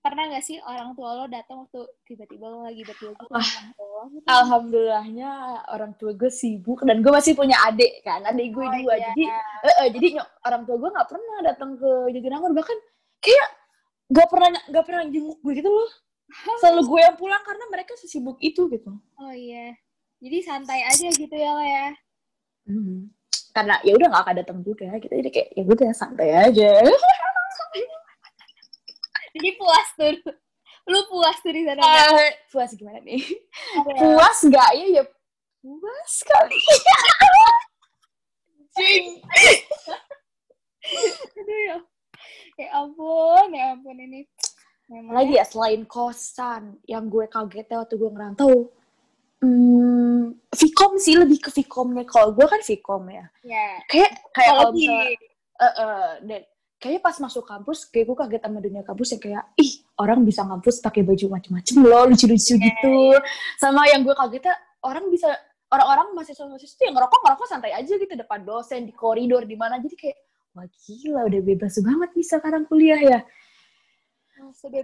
Pernah 0.04 0.28
gak 0.28 0.44
sih 0.44 0.60
orang 0.60 0.92
tua 0.92 1.16
lo 1.16 1.24
datang 1.24 1.64
waktu 1.64 1.80
tiba-tiba 2.04 2.44
lo 2.44 2.60
lagi 2.60 2.84
berdua 2.84 3.16
gitu? 3.16 3.24
Wah. 3.26 3.40
gitu? 3.40 4.26
Alhamdulillahnya 4.28 5.30
orang 5.72 5.96
tua 5.96 6.12
gue 6.12 6.28
sibuk 6.28 6.84
dan 6.84 7.00
gue 7.00 7.08
masih 7.08 7.32
punya 7.32 7.56
adik 7.64 8.04
kan, 8.04 8.20
adik 8.20 8.52
gue 8.52 8.60
Oh, 8.60 8.68
dua. 8.68 8.94
iya. 8.94 9.08
Jadi 9.08 9.24
eh, 9.64 9.76
eh, 9.80 9.88
jadi 9.88 10.06
nyok- 10.20 10.32
orang 10.44 10.62
tua 10.62 10.76
gue 10.76 10.90
nggak 10.92 11.08
pernah 11.08 11.36
datang 11.40 11.70
ke 11.74 11.90
Jatinangor 12.12 12.52
bahkan 12.52 12.78
kayak 13.18 13.48
gak 14.12 14.28
pernah 14.28 14.48
gak 14.68 14.84
pernah 14.84 15.02
jenguk 15.08 15.38
gue 15.40 15.52
gitu 15.56 15.70
loh. 15.72 15.90
Selalu 16.60 16.82
gue 16.84 17.00
yang 17.00 17.16
pulang 17.16 17.40
karena 17.40 17.64
mereka 17.72 17.96
sesibuk 17.96 18.36
itu 18.44 18.68
gitu. 18.68 18.92
Oh 19.16 19.32
iya. 19.32 19.72
Jadi 20.20 20.36
santai 20.44 20.84
aja 20.84 21.08
gitu 21.08 21.32
ya 21.32 21.50
lo 21.50 21.64
ya. 21.64 21.86
Hmm. 22.68 23.08
Karena 23.56 23.80
ya 23.80 23.96
udah 23.96 24.12
gak 24.12 24.22
akan 24.28 24.36
datang 24.36 24.58
juga 24.60 24.84
gitu. 25.00 25.16
Jadi 25.16 25.30
kayak 25.32 25.48
ya 25.56 25.62
udah 25.64 25.90
santai 25.96 26.28
aja. 26.28 26.70
Jadi 29.34 29.50
puas 29.58 29.88
tuh. 29.98 30.14
Lu 30.88 30.98
puas 31.10 31.36
tuh 31.42 31.52
di 31.52 31.66
sana. 31.66 31.82
Eh, 31.82 32.30
puas 32.48 32.70
gimana 32.78 33.02
nih? 33.02 33.20
Puas 33.98 34.38
nggak 34.46 34.70
ya? 34.78 34.86
Ya 35.00 35.04
puas 35.64 36.14
kali. 36.22 36.58
Cing. 38.74 39.06
Aduh 41.40 41.60
ya. 41.66 41.78
Ya 42.54 42.68
ampun, 42.78 43.48
ya 43.50 43.74
ampun 43.74 43.98
ini. 43.98 44.22
Memang 44.84 45.16
lagi 45.16 45.40
ya 45.40 45.44
selain 45.48 45.82
kosan 45.88 46.76
yang 46.84 47.08
gue 47.08 47.24
kagetnya 47.26 47.80
waktu 47.80 47.96
gue 47.96 48.10
ngerantau 48.12 48.68
hmm, 49.40 50.36
Vkom 50.52 50.92
sih 51.00 51.16
lebih 51.16 51.40
ke 51.40 51.50
Vkomnya 51.52 52.04
kalau 52.04 52.36
gue 52.36 52.44
kan 52.44 52.60
Vkom 52.60 53.08
ya 53.08 53.24
ya. 53.44 53.68
kayak 53.88 54.12
kayak 54.32 54.52
Kalau 54.52 54.68
eh, 54.76 55.16
eh, 55.64 56.10
dan 56.28 56.42
kayaknya 56.84 57.00
pas 57.00 57.16
masuk 57.16 57.48
kampus 57.48 57.88
kayak 57.88 58.12
gue 58.12 58.16
kaget 58.20 58.42
sama 58.44 58.60
dunia 58.60 58.84
kampus 58.84 59.16
yang 59.16 59.22
kayak 59.24 59.44
ih 59.56 59.72
orang 59.96 60.20
bisa 60.20 60.44
kampus 60.44 60.84
pakai 60.84 61.00
baju 61.00 61.32
macem-macem 61.32 61.80
loh 61.80 62.04
lucu-lucu 62.12 62.60
gitu. 62.60 63.16
sama 63.56 63.88
yang 63.88 64.04
gue 64.04 64.12
kagetnya 64.12 64.52
orang 64.84 65.08
bisa 65.08 65.32
orang-orang 65.72 66.06
mahasiswa-mahasiswa 66.12 66.76
tuh 66.76 66.84
yang 66.84 66.94
ngerokok 66.94 67.20
ngerokok 67.24 67.46
santai 67.48 67.72
aja 67.72 67.92
gitu 67.96 68.12
depan 68.14 68.44
dosen 68.44 68.84
di 68.84 68.92
koridor 68.92 69.48
di 69.48 69.56
mana. 69.58 69.80
Jadi 69.80 69.96
kayak 69.96 70.18
wah 70.54 70.68
gila 70.68 71.20
udah 71.26 71.40
bebas 71.40 71.74
banget 71.82 72.10
nih 72.14 72.26
sekarang 72.26 72.62
kuliah 72.68 73.00
ya. 73.00 73.18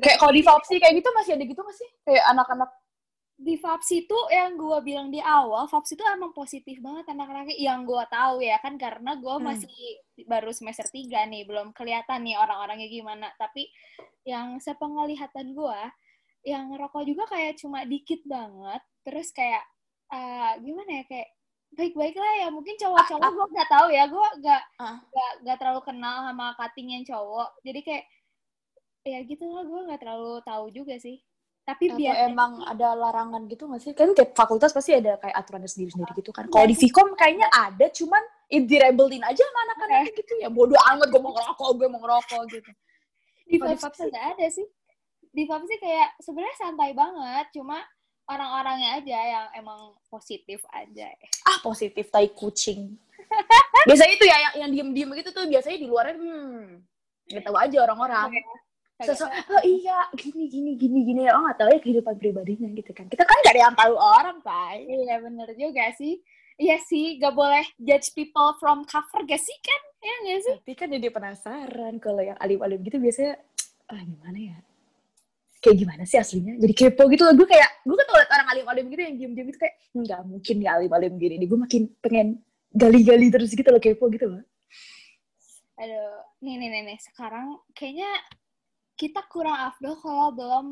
Kayak 0.00 0.19
kalau 0.19 0.33
di 0.33 0.42
Fapsi 0.42 0.80
kayak 0.80 0.95
gitu 0.99 1.09
masih 1.12 1.33
ada 1.37 1.45
gitu 1.45 1.62
masih 1.62 1.88
kayak 2.09 2.25
anak-anak 2.33 2.71
di 3.40 3.56
Fapsi 3.56 4.04
tuh 4.04 4.28
yang 4.28 4.61
gue 4.61 4.78
bilang 4.85 5.09
di 5.09 5.16
awal, 5.16 5.64
Fapsi 5.64 5.97
tuh 5.97 6.04
emang 6.04 6.37
positif 6.37 6.76
banget 6.78 7.09
anak-anaknya 7.09 7.56
yang 7.56 7.88
gue 7.88 8.04
tahu 8.12 8.44
ya 8.44 8.61
kan 8.61 8.76
karena 8.76 9.16
gue 9.16 9.32
Hmm. 9.32 9.49
masih 9.49 9.80
baru 10.28 10.52
semester 10.52 10.85
3 10.85 11.25
nih, 11.25 11.49
belum 11.49 11.73
kelihatan 11.73 12.20
nih 12.20 12.37
orang-orangnya 12.37 12.85
gimana. 12.87 13.32
Tapi 13.40 13.73
yang 14.28 14.61
sepenglihatan 14.61 15.56
gue, 15.56 15.80
yang 16.44 16.68
ngerokok 16.68 17.02
juga 17.09 17.25
kayak 17.32 17.56
cuma 17.56 17.88
dikit 17.88 18.20
banget. 18.28 18.85
Terus 19.09 19.32
kayak 19.32 19.64
eh, 20.11 20.52
gimana 20.61 21.00
ya 21.00 21.04
kayak 21.09 21.28
baik-baik 21.73 22.16
lah 22.18 22.32
ya. 22.44 22.49
Mungkin 22.52 22.76
cowok-cowok 22.76 23.30
gue 23.30 23.47
nggak 23.56 23.70
tahu 23.73 23.88
ya, 23.88 24.04
gue 24.04 24.26
nggak 24.44 24.62
Ah. 24.76 24.99
nggak 25.00 25.30
nggak 25.47 25.56
terlalu 25.56 25.80
kenal 25.88 26.16
sama 26.28 26.52
cutting 26.61 26.88
yang 26.92 27.04
cowok. 27.09 27.49
Jadi 27.64 27.80
kayak 27.80 28.04
ya 29.00 29.18
gitu 29.25 29.49
lah, 29.49 29.64
gue 29.64 29.80
nggak 29.88 30.00
terlalu 30.04 30.44
tahu 30.44 30.64
juga 30.68 31.00
sih. 31.00 31.16
Tapi 31.71 31.85
atau 31.91 31.99
biar 31.99 32.15
emang 32.31 32.53
ada 32.67 32.99
larangan 32.99 33.43
gitu 33.47 33.71
nggak 33.71 33.81
sih? 33.81 33.93
Kan 33.95 34.11
tiap 34.17 34.35
fakultas 34.35 34.75
pasti 34.75 34.97
ada 34.97 35.15
kayak 35.19 35.35
aturannya 35.39 35.71
sendiri-sendiri 35.71 36.12
gitu 36.19 36.31
kan. 36.35 36.50
Kalau 36.50 36.67
di 36.67 36.77
Vkom 36.77 37.15
kayaknya 37.15 37.47
ada, 37.50 37.87
cuman 37.95 38.23
it 38.50 38.67
direbelin 38.67 39.23
aja 39.23 39.39
sama 39.39 39.61
anak-anak 39.71 40.11
gitu 40.19 40.35
ya. 40.43 40.49
Bodoh 40.50 40.79
amat 40.95 41.07
gue 41.09 41.21
mau 41.23 41.33
ngerokok, 41.33 41.69
gue 41.79 41.87
mau 41.87 42.00
ngerokok 42.03 42.41
gitu. 42.50 42.71
di 43.50 43.59
Fapsi? 43.59 44.07
nggak 44.07 44.27
ada 44.39 44.47
sih 44.47 44.67
di 45.31 45.47
Fapsi 45.47 45.75
kayak 45.79 46.19
sebenarnya 46.19 46.57
santai 46.59 46.91
banget 46.91 47.47
cuma 47.55 47.79
orang-orangnya 48.27 49.03
aja 49.03 49.19
yang 49.19 49.47
emang 49.59 49.95
positif 50.07 50.62
aja 50.71 51.11
Ah 51.47 51.59
positif 51.62 52.11
tai 52.11 52.31
kucing. 52.31 52.95
biasanya 53.89 54.12
itu 54.19 54.27
ya 54.27 54.37
yang, 54.39 54.55
yang 54.67 54.71
diem-diem 54.75 55.11
gitu 55.23 55.31
tuh 55.31 55.47
biasanya 55.47 55.79
di 55.79 55.87
luarnya 55.87 56.19
hmm 56.19 56.83
nggak 57.31 57.45
tahu 57.47 57.57
aja 57.62 57.77
orang-orang. 57.87 58.27
Sosok, 59.00 59.30
oh 59.33 59.62
iya 59.64 60.04
gini 60.12 60.45
gini 60.52 60.71
gini 60.76 61.00
gini 61.09 61.21
oh 61.33 61.40
nggak 61.40 61.57
tahu 61.57 61.69
ya 61.73 61.80
kehidupan 61.80 62.14
pribadinya 62.21 62.69
gitu 62.76 62.92
kan. 62.92 63.09
Kita 63.09 63.25
kan 63.25 63.37
gak 63.40 63.54
ada 63.57 63.62
yang 63.64 63.76
tahu 63.76 63.95
orang, 63.97 64.37
Pak. 64.45 64.76
iya 64.85 65.16
bener 65.25 65.49
juga 65.57 65.88
sih 65.97 66.21
iya 66.61 66.76
sih 66.85 67.16
gak 67.16 67.33
boleh 67.33 67.64
judge 67.80 68.12
people 68.12 68.52
from 68.61 68.85
cover 68.85 69.25
gak 69.25 69.40
sih 69.40 69.57
kan 69.64 69.80
ya 70.04 70.14
gak 70.28 70.40
sih 70.45 70.54
Tapi 70.61 70.73
kan 70.76 70.88
jadi 70.92 71.09
penasaran 71.09 71.97
kalau 71.97 72.21
yang 72.21 72.37
alim-alim 72.37 72.85
gitu 72.85 73.00
biasanya 73.00 73.40
ah 73.88 74.00
gimana 74.04 74.38
ya? 74.38 74.57
Kayak 75.61 75.76
gimana 75.76 76.02
sih 76.09 76.16
aslinya? 76.16 76.57
Jadi 76.57 76.73
kepo 76.73 77.04
gitu 77.12 77.21
loh. 77.28 77.37
Gue 77.37 77.45
kayak, 77.45 77.85
gue 77.85 77.92
kan 77.92 78.07
liat 78.16 78.30
orang 78.33 78.49
alim-alim 78.49 78.85
gitu 78.88 79.02
yang 79.04 79.16
diem-diem 79.21 79.47
gitu 79.52 79.61
kayak, 79.61 79.76
nggak 79.92 80.21
mungkin 80.25 80.57
ya 80.57 80.71
alim-alim 80.80 81.12
gini. 81.21 81.35
Nih 81.37 81.49
gue 81.52 81.59
makin 81.61 81.83
pengen 82.00 82.28
gali-gali 82.73 83.28
terus 83.28 83.52
gitu 83.52 83.69
loh, 83.69 83.83
kepo 83.83 84.09
gitu 84.09 84.25
loh. 84.30 84.40
aduh 85.80 86.16
nih 86.45 86.61
nih 86.61 86.69
nih, 86.69 86.83
nih. 86.92 86.99
sekarang 87.00 87.57
kayaknya 87.73 88.09
kita 89.00 89.25
kurang 89.26 89.57
afdol 89.57 89.97
kalau 89.97 90.28
belum 90.30 90.66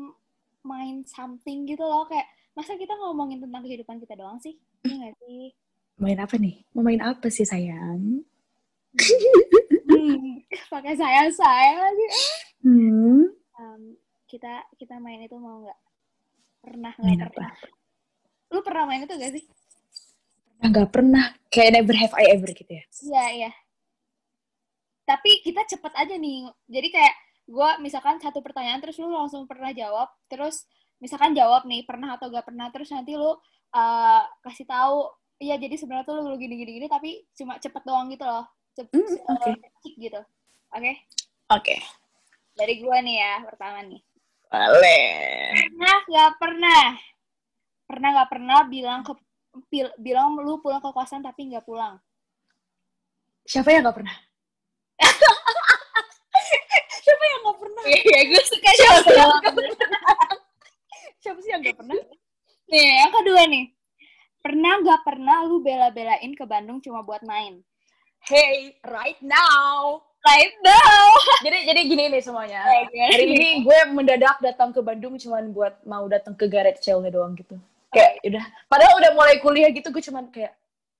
main 0.61 1.01
something 1.03 1.65
gitu 1.65 1.81
loh 1.81 2.05
kayak 2.05 2.23
masa 2.53 2.77
kita 2.77 2.93
ngomongin 2.93 3.41
tentang 3.41 3.65
kehidupan 3.65 3.97
kita 3.97 4.13
doang 4.13 4.37
sih 4.37 4.53
iya 4.85 5.09
gak 5.09 5.15
sih 5.19 5.49
Main 5.99 6.15
apa 6.15 6.39
nih? 6.39 6.63
Mau 6.71 6.79
main 6.79 7.03
apa 7.03 7.27
sih 7.27 7.43
sayang? 7.43 8.23
Hmm, 9.83 10.39
pakai 10.67 10.95
sayang 10.95 11.27
sayang 11.29 11.77
lagi 11.77 12.05
Hmm, 12.59 13.35
Em, 13.55 13.81
kita 14.23 14.63
kita 14.75 14.95
main 14.95 15.19
itu 15.19 15.35
mau 15.35 15.59
nggak 15.59 15.79
pernah 16.61 16.93
nggak 16.93 17.19
apa? 17.19 17.31
pernah 17.33 17.51
lu 18.49 18.59
pernah 18.61 18.83
main 18.85 19.03
itu 19.03 19.11
gak 19.11 19.33
sih 19.33 19.43
Nggak 20.59 20.87
pernah. 20.91 21.35
Kayak 21.47 21.71
never 21.75 21.95
have 21.95 22.15
I 22.15 22.31
ever 22.31 22.47
gitu 22.51 22.67
ya. 22.69 22.83
iya 23.01 23.25
iya 23.35 23.51
tapi 25.03 25.41
kita 25.41 25.65
cepet 25.65 25.93
aja 25.95 26.15
nih 26.15 26.47
jadi 26.69 26.87
kayak 26.93 27.15
gue 27.49 27.69
misalkan 27.81 28.15
satu 28.21 28.39
pertanyaan 28.39 28.77
terus 28.77 28.95
lu 28.95 29.09
langsung 29.09 29.43
pernah 29.43 29.73
jawab 29.73 30.05
terus 30.29 30.63
misalkan 30.97 31.33
jawab 31.33 31.65
nih 31.65 31.81
pernah 31.81 32.13
atau 32.13 32.29
gak 32.29 32.45
pernah 32.45 32.69
terus 32.69 32.87
nanti 32.93 33.17
lu 33.17 33.33
eh, 33.73 34.21
kasih 34.45 34.63
tahu 34.63 35.09
iya 35.37 35.57
jadi 35.57 35.73
sebenarnya 35.73 36.05
tuh 36.05 36.21
lu 36.21 36.37
gini 36.37 36.53
gini 36.55 36.71
gini 36.77 36.85
tapi 36.87 37.25
cuma 37.33 37.57
cepet 37.57 37.81
doang 37.81 38.05
gitu 38.07 38.21
loh 38.21 38.45
cepet 38.77 38.93
Hmm, 38.93 39.33
oke. 39.33 39.49
gitu 39.97 40.19
oke 40.69 40.91
Oke. 41.49 41.75
dari 42.53 42.77
gue 42.77 42.97
nih 43.01 43.15
ya 43.17 43.33
pertama 43.43 43.81
nih 43.81 43.99
Boleh. 44.45 45.01
pernah 45.55 45.95
nggak 46.05 46.31
pernah 46.37 46.83
pernah 47.85 48.07
nggak 48.13 48.29
pernah 48.29 48.57
bilang 48.65 48.99
ke 49.01 49.13
pil- 49.65 49.95
bilang 49.97 50.37
lu 50.37 50.59
pulang 50.59 50.77
ke 50.77 50.89
kosan 50.89 51.19
tapi 51.19 51.49
nggak 51.49 51.63
pulang 51.63 51.95
Siapa 53.41 53.73
yang 53.73 53.81
nggak 53.81 53.97
pernah? 53.97 54.13
Siapa 57.01 57.23
yang 57.25 57.39
nggak 57.41 57.57
pernah? 57.57 57.68
Iya 57.85 58.19
gue 58.25 58.41
suka 58.43 58.69
siapa 58.71 59.11
Siapa 61.19 61.39
sih 61.39 61.51
yang 61.51 61.61
nggak 61.61 61.77
pernah? 61.77 61.95
nih 62.65 62.85
yang 62.97 63.11
kedua 63.11 63.41
nih 63.45 63.65
pernah 64.39 64.73
nggak 64.77 65.01
pernah 65.01 65.37
lu 65.43 65.59
bela-belain 65.59 66.31
ke 66.31 66.43
Bandung 66.43 66.79
cuma 66.79 67.01
buat 67.01 67.21
main 67.21 67.59
Hey, 68.21 68.75
right 68.83 69.15
now. 69.19 70.03
right 70.21 70.51
now 70.59 71.07
Jadi 71.39 71.63
jadi 71.65 71.81
gini 71.81 72.03
nih 72.09 72.19
semuanya. 72.19 72.67
Hari 72.67 73.25
ini 73.25 73.63
gue 73.63 73.79
mendadak 73.89 74.37
datang 74.39 74.69
ke 74.69 74.79
Bandung 74.79 75.15
cuman 75.15 75.49
buat 75.49 75.79
mau 75.83 76.03
datang 76.05 76.35
ke 76.35 76.43
Gareth 76.45 76.79
Sale 76.79 77.07
doang 77.07 77.31
gitu. 77.33 77.55
kayak 77.89 78.19
udah 78.21 78.43
padahal 78.67 78.93
udah 78.97 79.11
mulai 79.13 79.39
kuliah 79.39 79.71
gitu 79.71 79.87
gue 79.89 80.03
cuman 80.03 80.27
kayak 80.29 80.51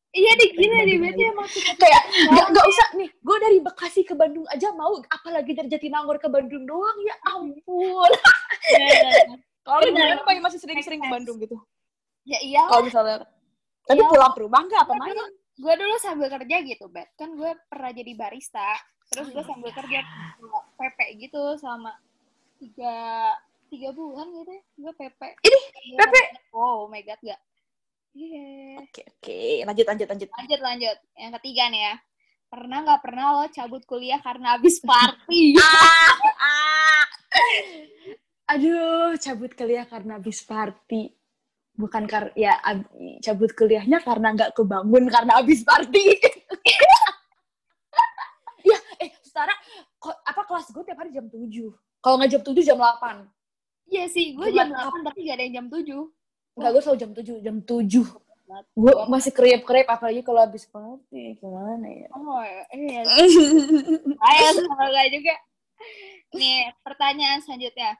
Iya 0.09 0.31
deh 0.41 0.49
gila 0.57 0.73
Bandung 0.73 0.89
deh 0.89 0.97
berarti 0.97 1.23
emang 1.29 1.47
kayak 1.77 2.03
nggak 2.33 2.47
nggak 2.49 2.65
usah 2.65 2.87
nih 2.97 3.09
gue 3.13 3.37
dari 3.37 3.57
Bekasi 3.61 4.01
ke 4.01 4.13
Bandung 4.17 4.45
aja 4.49 4.73
mau 4.73 4.97
apalagi 5.05 5.53
dari 5.53 5.69
Jatinangor 5.69 6.17
ke 6.17 6.25
Bandung 6.25 6.65
doang 6.65 6.97
ya 7.05 7.13
ampun 7.29 8.11
kalau 9.69 9.85
Bener. 9.85 10.17
gimana 10.17 10.25
paling 10.25 10.41
masih 10.41 10.57
sering-sering 10.57 10.97
ke 10.97 11.09
Bandung 11.13 11.37
gitu 11.37 11.61
Ya 12.25 12.41
iya 12.41 12.65
kalau 12.69 12.85
misalnya 12.89 13.21
tapi 13.85 14.01
Iya. 14.01 14.09
pulang 14.09 14.33
ke 14.33 14.39
rumah 14.41 14.61
nggak 14.65 14.81
apa 14.85 14.93
main 14.97 15.17
gue 15.59 15.73
dulu 15.75 15.95
sambil 15.99 16.31
kerja 16.31 16.55
gitu, 16.63 16.87
Bet. 16.87 17.11
Kan 17.19 17.35
gue 17.35 17.51
pernah 17.67 17.91
jadi 17.91 18.15
barista. 18.15 18.79
Terus 19.11 19.27
gue 19.27 19.43
iya. 19.43 19.49
sambil 19.49 19.71
kerja 19.75 19.99
PP 20.79 20.99
gitu 21.27 21.41
selama 21.59 21.91
tiga 22.63 22.95
tiga 23.67 23.91
bulan 23.91 24.31
gitu. 24.31 24.55
ya. 24.55 24.61
Gue 24.79 24.93
PP. 24.95 25.21
Ini, 25.43 25.59
Iya. 25.91 25.97
PP? 25.99 26.15
Oh 26.55 26.87
my 26.87 27.03
god, 27.03 27.19
gak. 27.19 27.39
Iya. 28.19 28.83
oke 28.83 29.01
oke 29.15 29.39
lanjut 29.63 29.85
lanjut 29.87 30.07
lanjut 30.11 30.29
Lanjut 30.35 30.59
lanjut. 30.59 30.97
Yang 31.15 31.31
ketiga 31.39 31.63
nih 31.71 31.81
ya. 31.87 31.95
Pernah 32.49 32.77
nggak 32.83 33.01
pernah 33.05 33.25
lo 33.39 33.45
cabut 33.47 33.83
kuliah 33.87 34.19
karena 34.19 34.57
habis 34.59 34.83
party? 34.83 35.55
ah, 35.63 36.13
ah. 36.43 37.03
aduh 38.49 39.13
cabut 39.21 39.53
kuliah 39.53 39.85
karena 39.85 40.17
habis 40.17 40.41
party 40.41 41.13
bukan 41.77 42.09
karena 42.09 42.33
ya 42.35 42.53
ab- 42.59 42.89
cabut 43.23 43.53
kuliahnya 43.55 44.01
karena 44.03 44.35
nggak 44.35 44.51
kebangun 44.57 45.05
karena 45.07 45.39
habis 45.39 45.61
party 45.61 46.17
ya 48.73 48.79
eh 48.99 49.13
setara 49.23 49.53
kok 50.01 50.17
apa 50.25 50.41
kelas 50.43 50.73
gue 50.73 50.83
tiap 50.83 50.99
hari 50.99 51.13
jam 51.13 51.29
7 51.29 51.45
kalau 52.03 52.19
nggak 52.19 52.31
jam 52.35 52.41
7 52.43 52.67
jam 52.67 52.77
8 52.81 53.29
Iya 53.89 54.05
sih, 54.05 54.37
gue 54.37 54.53
Cuman 54.53 54.69
jam 54.69 54.85
8 54.93 55.01
tapi 55.01 55.19
gak 55.25 55.35
ada 55.41 55.43
yang 55.49 55.55
jam 55.57 55.67
7. 55.73 55.97
Enggak, 56.59 56.71
gue 56.71 56.81
selalu 56.83 56.99
jam 56.99 57.11
7 57.15 57.39
jam 57.39 57.57
7 57.63 58.27
gue 58.75 58.93
masih 59.05 59.29
kriep-kriep 59.29 59.85
apalagi 59.85 60.19
kalau 60.19 60.41
habis 60.41 60.65
party 60.65 61.37
gimana 61.37 61.85
ya 61.85 62.09
Oh 62.11 62.41
iya. 62.73 63.05
Ayo 64.27 64.47
semoga 64.57 65.03
juga. 65.07 65.35
Nih, 66.33 66.73
pertanyaan 66.81 67.39
selanjutnya. 67.39 67.93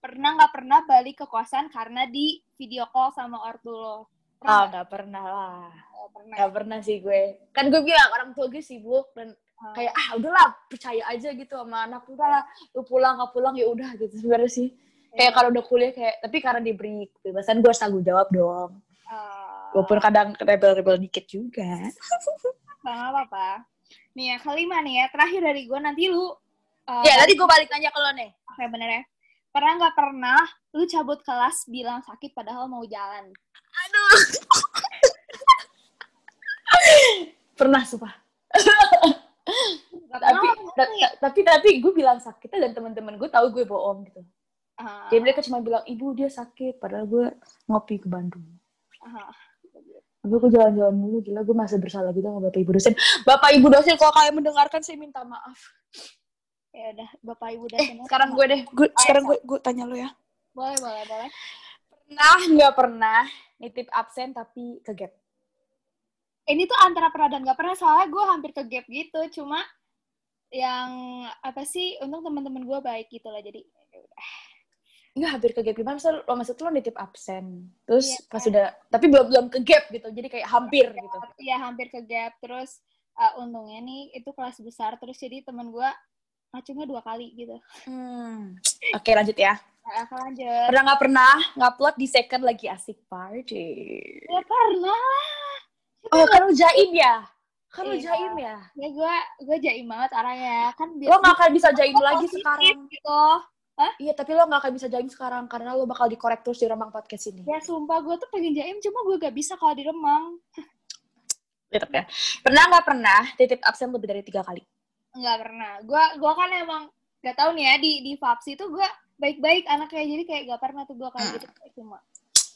Pernah 0.00 0.30
nggak 0.34 0.52
pernah 0.56 0.80
balik 0.82 1.20
ke 1.20 1.26
kosan 1.28 1.68
karena 1.68 2.08
di 2.08 2.40
video 2.56 2.88
call 2.88 3.12
sama 3.12 3.36
ortu 3.44 3.68
lo? 3.70 4.08
ah 4.40 4.64
Pernah 4.64 4.64
nggak 4.72 4.88
pernah 4.88 5.22
lah 5.22 5.48
nggak? 5.60 5.84
Oh, 5.92 6.08
pernah. 6.08 6.34
nggak 6.40 6.52
pernah 6.56 6.78
sih 6.80 6.96
gue 6.98 7.20
kan 7.52 7.64
gue 7.68 7.80
bilang 7.84 8.08
orang 8.16 8.30
tua 8.32 8.48
gue 8.48 8.64
sibuk 8.64 9.12
dan 9.12 9.36
Ah. 9.60 9.76
kayak 9.76 9.92
ah 9.92 10.16
udahlah 10.16 10.56
percaya 10.72 11.04
aja 11.04 11.36
gitu 11.36 11.52
sama 11.52 11.84
anak 11.84 12.08
udahlah 12.08 12.48
lu 12.72 12.80
pulang 12.80 13.20
nggak 13.20 13.28
pulang 13.28 13.52
ya 13.52 13.68
udah 13.68 13.92
gitu 14.00 14.16
sebenarnya 14.16 14.48
sih 14.48 14.72
kayak 15.14 15.32
kalau 15.34 15.48
udah 15.50 15.64
kuliah 15.66 15.92
kayak 15.94 16.22
tapi 16.22 16.36
karena 16.38 16.60
diberi 16.62 17.10
kebebasan 17.18 17.58
gue 17.60 17.70
harus 17.70 17.80
tanggung 17.82 18.04
jawab 18.06 18.28
dong 18.30 18.78
Ah, 19.10 19.74
walaupun 19.74 19.98
kadang 19.98 20.38
rebel-rebel 20.38 20.94
dikit 21.02 21.26
juga 21.26 21.66
nggak 22.86 22.96
apa-apa. 23.10 23.66
Nih 24.14 24.34
yang 24.34 24.40
kelima 24.40 24.78
nih 24.86 25.02
ya, 25.02 25.06
terakhir 25.10 25.42
dari 25.42 25.66
gue 25.66 25.78
nanti 25.82 26.06
lu. 26.06 26.30
uh, 26.86 27.02
ya 27.02 27.18
tadi 27.18 27.34
gue 27.34 27.42
balik 27.44 27.68
nanya 27.74 27.90
ke 27.92 27.98
lo 28.00 28.10
nih 28.14 28.30
Oke 28.30 28.64
bener 28.70 28.88
ya. 28.88 29.02
Pernah 29.50 29.72
nggak 29.82 29.94
pernah 29.98 30.40
lu 30.78 30.86
cabut 30.86 31.18
kelas 31.26 31.66
bilang 31.66 31.98
sakit 32.06 32.30
padahal 32.30 32.70
mau 32.70 32.86
jalan? 32.86 33.34
pernah 37.58 37.82
sumpah 37.84 38.14
Nggak 39.90 40.20
tapi 40.22 40.46
tapi 41.20 41.40
tapi 41.42 41.68
gue 41.82 41.92
bilang 41.94 42.18
sakitnya 42.22 42.70
dan 42.70 42.72
teman-teman 42.78 43.18
gue 43.18 43.28
tahu 43.30 43.50
gue 43.52 43.66
bohong 43.66 44.06
gitu 44.06 44.22
Ah, 44.80 45.12
jadi 45.12 45.20
mereka 45.20 45.44
cuma 45.44 45.60
bilang 45.60 45.84
ibu 45.84 46.16
dia 46.16 46.26
sakit 46.26 46.80
padahal 46.80 47.04
gue 47.04 47.26
ngopi 47.68 48.00
ke 48.00 48.08
Bandung 48.08 48.44
ah. 49.04 49.28
Gue 50.20 50.36
gue 50.36 50.52
jalan-jalan 50.52 50.92
dulu, 50.92 51.24
gila 51.24 51.40
gue 51.40 51.56
masih 51.56 51.80
bersalah 51.80 52.12
gitu 52.12 52.28
sama 52.28 52.44
bapak 52.44 52.60
ibu 52.60 52.72
dosen. 52.76 52.92
Bapak 53.24 53.50
ibu 53.56 53.72
dosen 53.72 53.96
kalau 53.96 54.12
kalian 54.12 54.36
mendengarkan 54.36 54.84
saya 54.84 55.00
minta 55.00 55.24
maaf. 55.24 55.56
Ya 56.76 56.92
udah, 56.92 57.08
bapak 57.24 57.48
ibu 57.56 57.64
Eh, 57.72 57.80
semua. 57.88 58.04
sekarang 58.04 58.28
gue 58.36 58.44
deh, 58.44 58.60
gue 58.68 58.86
sekarang 59.00 59.24
gue 59.24 59.36
gue 59.40 59.58
tanya 59.64 59.88
lo 59.88 59.96
ya. 59.96 60.12
Boleh 60.52 60.76
boleh 60.76 61.04
boleh. 61.08 61.30
Pernah 62.04 62.36
nggak 62.52 62.72
pernah 62.76 63.20
nitip 63.56 63.88
absen 63.92 64.36
tapi 64.36 64.84
ke 64.84 64.92
gap? 64.92 65.12
ini 66.48 66.66
tuh 66.66 66.74
antara 66.82 67.14
pernah 67.14 67.30
dan 67.30 67.46
gak 67.46 67.54
pernah 67.54 67.78
soalnya 67.78 68.10
gue 68.10 68.24
hampir 68.26 68.50
ke 68.50 68.62
gap 68.66 68.86
gitu 68.90 69.40
cuma 69.40 69.62
yang 70.50 70.90
apa 71.46 71.62
sih 71.62 71.94
untung 72.02 72.26
teman-teman 72.26 72.66
gue 72.66 72.78
baik 72.82 73.06
gitu 73.06 73.30
lah 73.30 73.38
jadi 73.38 73.62
ya. 75.10 75.16
Enggak 75.16 75.30
hampir 75.32 75.50
ke 75.52 75.60
gap 75.60 75.74
gimana? 75.74 75.94
Maksud 75.96 76.14
lo 76.20 76.32
maksud 76.32 76.56
lo 76.56 76.70
nitip 76.70 76.96
absen, 76.96 77.44
terus 77.82 78.06
Iya. 78.08 78.18
pas 78.26 78.44
udah 78.44 78.64
tapi 78.88 79.06
belum 79.06 79.26
belum 79.26 79.46
ke 79.48 79.58
gap 79.60 79.84
gitu, 79.88 80.06
jadi 80.08 80.28
kayak 80.28 80.48
hampir 80.48 80.86
gitu. 80.88 81.18
Iya 81.36 81.56
hampir 81.58 81.86
ke 81.88 82.00
gap 82.02 82.38
terus 82.38 82.78
uh, 83.14 83.38
untungnya 83.38 83.80
nih 83.80 84.14
itu 84.14 84.30
kelas 84.30 84.58
besar 84.58 84.94
terus 84.96 85.16
jadi 85.16 85.42
teman 85.42 85.68
gue 85.68 85.90
ngacungnya 86.50 86.82
dua 86.84 86.98
kali 87.00 87.30
gitu 87.36 87.58
Hmm. 87.84 88.54
Oke 88.92 89.10
lanjut 89.10 89.34
ya. 89.34 89.54
nah, 89.80 90.06
lanjut 90.20 90.66
Pernah 90.66 90.82
nggak 90.84 91.00
pernah 91.00 91.34
ngupload 91.54 91.94
di 91.96 92.06
second 92.06 92.42
lagi 92.42 92.66
asik 92.66 93.02
party? 93.04 93.66
ya 94.24 94.40
pernah 94.40 95.06
Oh 96.08 96.24
kan 96.24 96.40
lo 96.40 96.50
jaim 96.50 96.90
ya? 96.92 97.22
Kan 97.68 97.86
lo 97.86 97.94
Iya. 97.94 98.02
jaim 98.04 98.34
ya? 98.36 98.56
ya 98.74 98.88
gue 98.88 99.14
gue 99.42 99.56
jaim 99.60 99.86
banget 99.86 100.10
orangnya 100.12 100.70
kan 100.74 100.88
Lo 100.96 101.16
nggak 101.18 101.34
akan 101.34 101.50
bisa 101.50 101.68
jaim 101.70 101.94
lagi 101.94 102.24
positif 102.24 102.40
sekarang. 102.40 102.78
gitu 102.88 103.22
Iya, 103.96 104.12
tapi 104.12 104.30
lo 104.30 104.44
gak 104.44 104.60
akan 104.60 104.72
bisa 104.72 104.86
jaim 104.86 105.06
sekarang 105.06 105.44
karena 105.46 105.72
lo 105.72 105.84
bakal 105.84 106.06
dikorek 106.06 106.40
terus 106.40 106.56
di 106.56 106.66
Remang 106.66 106.88
Podcast 106.88 107.24
ini. 107.26 107.42
ya 107.42 107.58
sumpah 107.58 108.00
gue 108.00 108.14
tuh 108.16 108.28
pengen 108.28 108.52
jaim 108.52 108.76
cuma 108.78 108.98
gue 109.02 109.16
gak 109.18 109.32
bisa 109.32 109.54
kalau 109.54 109.72
di 109.72 109.82
Remang 109.82 110.36
Tetep 111.70 111.86
ya. 111.88 112.02
Pernah 112.40 112.62
nggak 112.66 112.84
pernah 112.84 113.20
titip 113.34 113.60
absen 113.62 113.88
lebih 113.88 114.08
dari 114.08 114.22
tiga 114.22 114.42
kali? 114.42 114.62
nggak 115.10 115.38
pernah 115.38 115.72
gue 115.82 116.02
gua 116.18 116.32
kan 116.34 116.50
emang 116.52 116.82
gak 117.20 117.34
tahu 117.34 117.50
nih 117.52 117.64
ya 117.64 117.74
di 117.76 117.92
di 118.00 118.12
Fapsi 118.14 118.54
tuh 118.54 118.70
gue 118.70 118.86
baik-baik 119.16 119.66
anaknya 119.66 120.06
jadi 120.06 120.22
kayak 120.24 120.42
gak 120.48 120.60
pernah 120.62 120.82
tuh 120.86 120.94
gue 120.94 121.10
kayak 121.10 121.26
Hmm. 121.26 121.34
gitu 121.34 121.46
cuma 121.76 121.98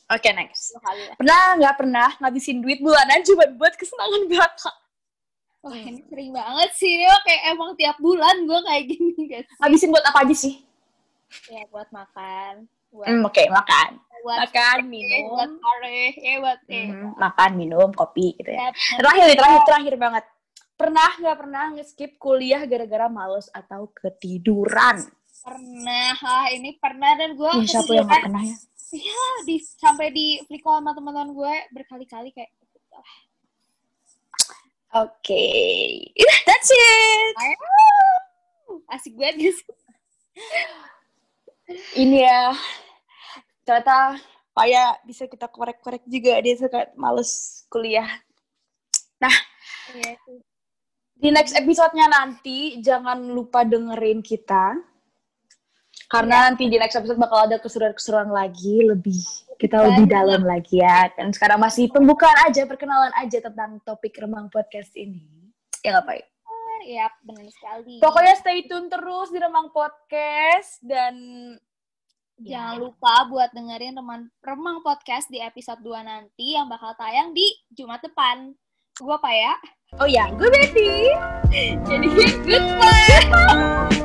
Oke, 0.06 0.30
next. 0.30 0.70
dua 0.70 0.82
kali 0.82 1.00
Pernah 1.16 1.40
nggak 1.58 1.74
pernah 1.74 2.08
ngabisin 2.20 2.60
duit 2.60 2.78
bulanan 2.78 3.20
cuma 3.26 3.42
buat 3.54 3.74
kesenangan 3.74 4.22
belaka? 4.26 4.70
wah 5.62 5.74
ini 5.74 6.04
sering 6.06 6.30
banget 6.30 6.70
sih 6.76 6.94
kayak 7.24 7.42
emang 7.50 7.72
tiap 7.74 7.96
bulan 7.98 8.36
gue 8.44 8.60
kayak 8.62 8.84
gini 8.86 9.22
guys 9.26 9.46
Ngabisin 9.58 9.90
buat 9.90 10.04
apa 10.04 10.18
aja 10.22 10.36
sih? 10.36 10.54
Ya 11.46 11.62
buat 11.68 11.88
makan 11.90 12.66
buat 12.88 13.08
Hmm, 13.10 13.26
Oke, 13.26 13.44
makan. 13.50 13.90
buat 14.24 14.38
Makan, 14.48 14.76
eh, 14.80 15.22
buat 15.28 15.50
minum. 15.50 15.50
kare 15.60 16.02
ya 16.16 16.34
buat 16.40 16.60
eh 16.70 16.86
Mhm, 16.88 17.10
Makan, 17.18 17.50
minum, 17.58 17.88
kopi 17.92 18.38
gitu 18.38 18.50
ya. 18.54 18.70
ya, 18.70 18.96
Terakhir 18.96 19.24
nih, 19.28 19.36
terakhir, 19.36 19.60
terakhir 19.66 19.94
banget. 19.98 20.24
Pernah 20.74 21.10
nggak 21.20 21.36
pernah 21.38 21.64
nge-skip 21.74 22.10
kuliah 22.16 22.62
gara-gara 22.64 23.06
males 23.06 23.46
atau 23.52 23.90
ketiduran? 23.92 25.04
pernah 25.44 26.16
ah 26.24 26.48
ini 26.48 26.72
pernah 26.80 27.12
dan 27.20 27.36
gue 27.36 27.50
Ya, 27.60 27.68
siapa 27.68 27.92
yang 27.92 28.08
pernah 28.08 28.40
ya? 28.40 28.56
ya 28.96 29.24
di 29.44 29.60
sampai 29.60 30.08
di 30.08 30.40
call 30.64 30.80
sama 30.80 30.96
teman-teman 30.96 31.36
gue 31.36 31.54
berkali-kali 31.74 32.32
kayak 32.32 32.48
Oke, 34.94 35.44
that's 36.46 36.70
it. 36.72 37.34
asik 38.88 39.12
banget 39.20 39.36
guys 39.52 39.58
ini 41.96 42.24
ya. 42.24 42.52
Ternyata 43.64 44.20
kayak 44.54 45.02
bisa 45.08 45.24
kita 45.26 45.48
korek-korek 45.48 46.04
juga. 46.08 46.40
Dia 46.44 46.54
suka 46.60 46.92
males 46.96 47.64
kuliah. 47.72 48.08
Iya 49.94 50.16
sih. 50.26 50.40
di 51.14 51.32
next 51.32 51.56
episode-nya 51.56 52.10
nanti 52.10 52.82
jangan 52.82 53.30
lupa 53.30 53.62
dengerin 53.64 54.20
kita. 54.20 54.76
Karena 56.10 56.50
nanti 56.50 56.68
di 56.68 56.76
next 56.76 57.00
episode 57.00 57.16
bakal 57.16 57.48
ada 57.48 57.56
keseruan-keseruan 57.62 58.28
lagi. 58.28 58.84
Lebih 58.84 59.22
kita 59.56 59.80
lebih 59.88 60.10
Banyak. 60.10 60.16
dalam 60.18 60.42
lagi 60.44 60.82
ya. 60.82 61.08
Dan 61.16 61.32
sekarang 61.32 61.62
masih 61.62 61.88
pembukaan 61.88 62.36
aja 62.44 62.66
perkenalan 62.68 63.14
aja 63.16 63.40
tentang 63.40 63.80
topik 63.86 64.12
remang 64.20 64.50
podcast 64.52 64.92
ini. 64.98 65.24
Ya 65.80 65.96
nggak 65.96 66.04
Pak? 66.04 66.33
Iya, 66.84 67.08
benar 67.24 67.48
sekali. 67.48 67.96
pokoknya 67.98 68.34
stay 68.36 68.68
tune 68.68 68.86
terus 68.86 69.32
di 69.32 69.40
remang 69.40 69.72
podcast 69.72 70.78
dan 70.84 71.16
Jangan 72.34 72.74
Ya. 72.76 72.82
lupa 72.82 73.30
buat 73.30 73.54
dengerin 73.54 73.94
Remang, 73.94 74.26
Remang 74.42 74.82
Podcast 74.82 75.30
di 75.30 75.38
episode 75.38 75.78
2 75.80 76.02
nanti 76.02 76.58
yang 76.58 76.66
bakal 76.66 76.90
tayang 76.98 77.30
di 77.30 77.46
Jumat 77.70 78.02
depan. 78.02 78.50
Gue 78.98 79.14
apa 79.14 79.30
ya? 79.30 79.54
oh 80.02 80.08
ya 80.10 80.26
gue 80.34 80.50
Betty 80.50 81.14
Jadi 81.86 82.06
goodbye! 82.42 84.02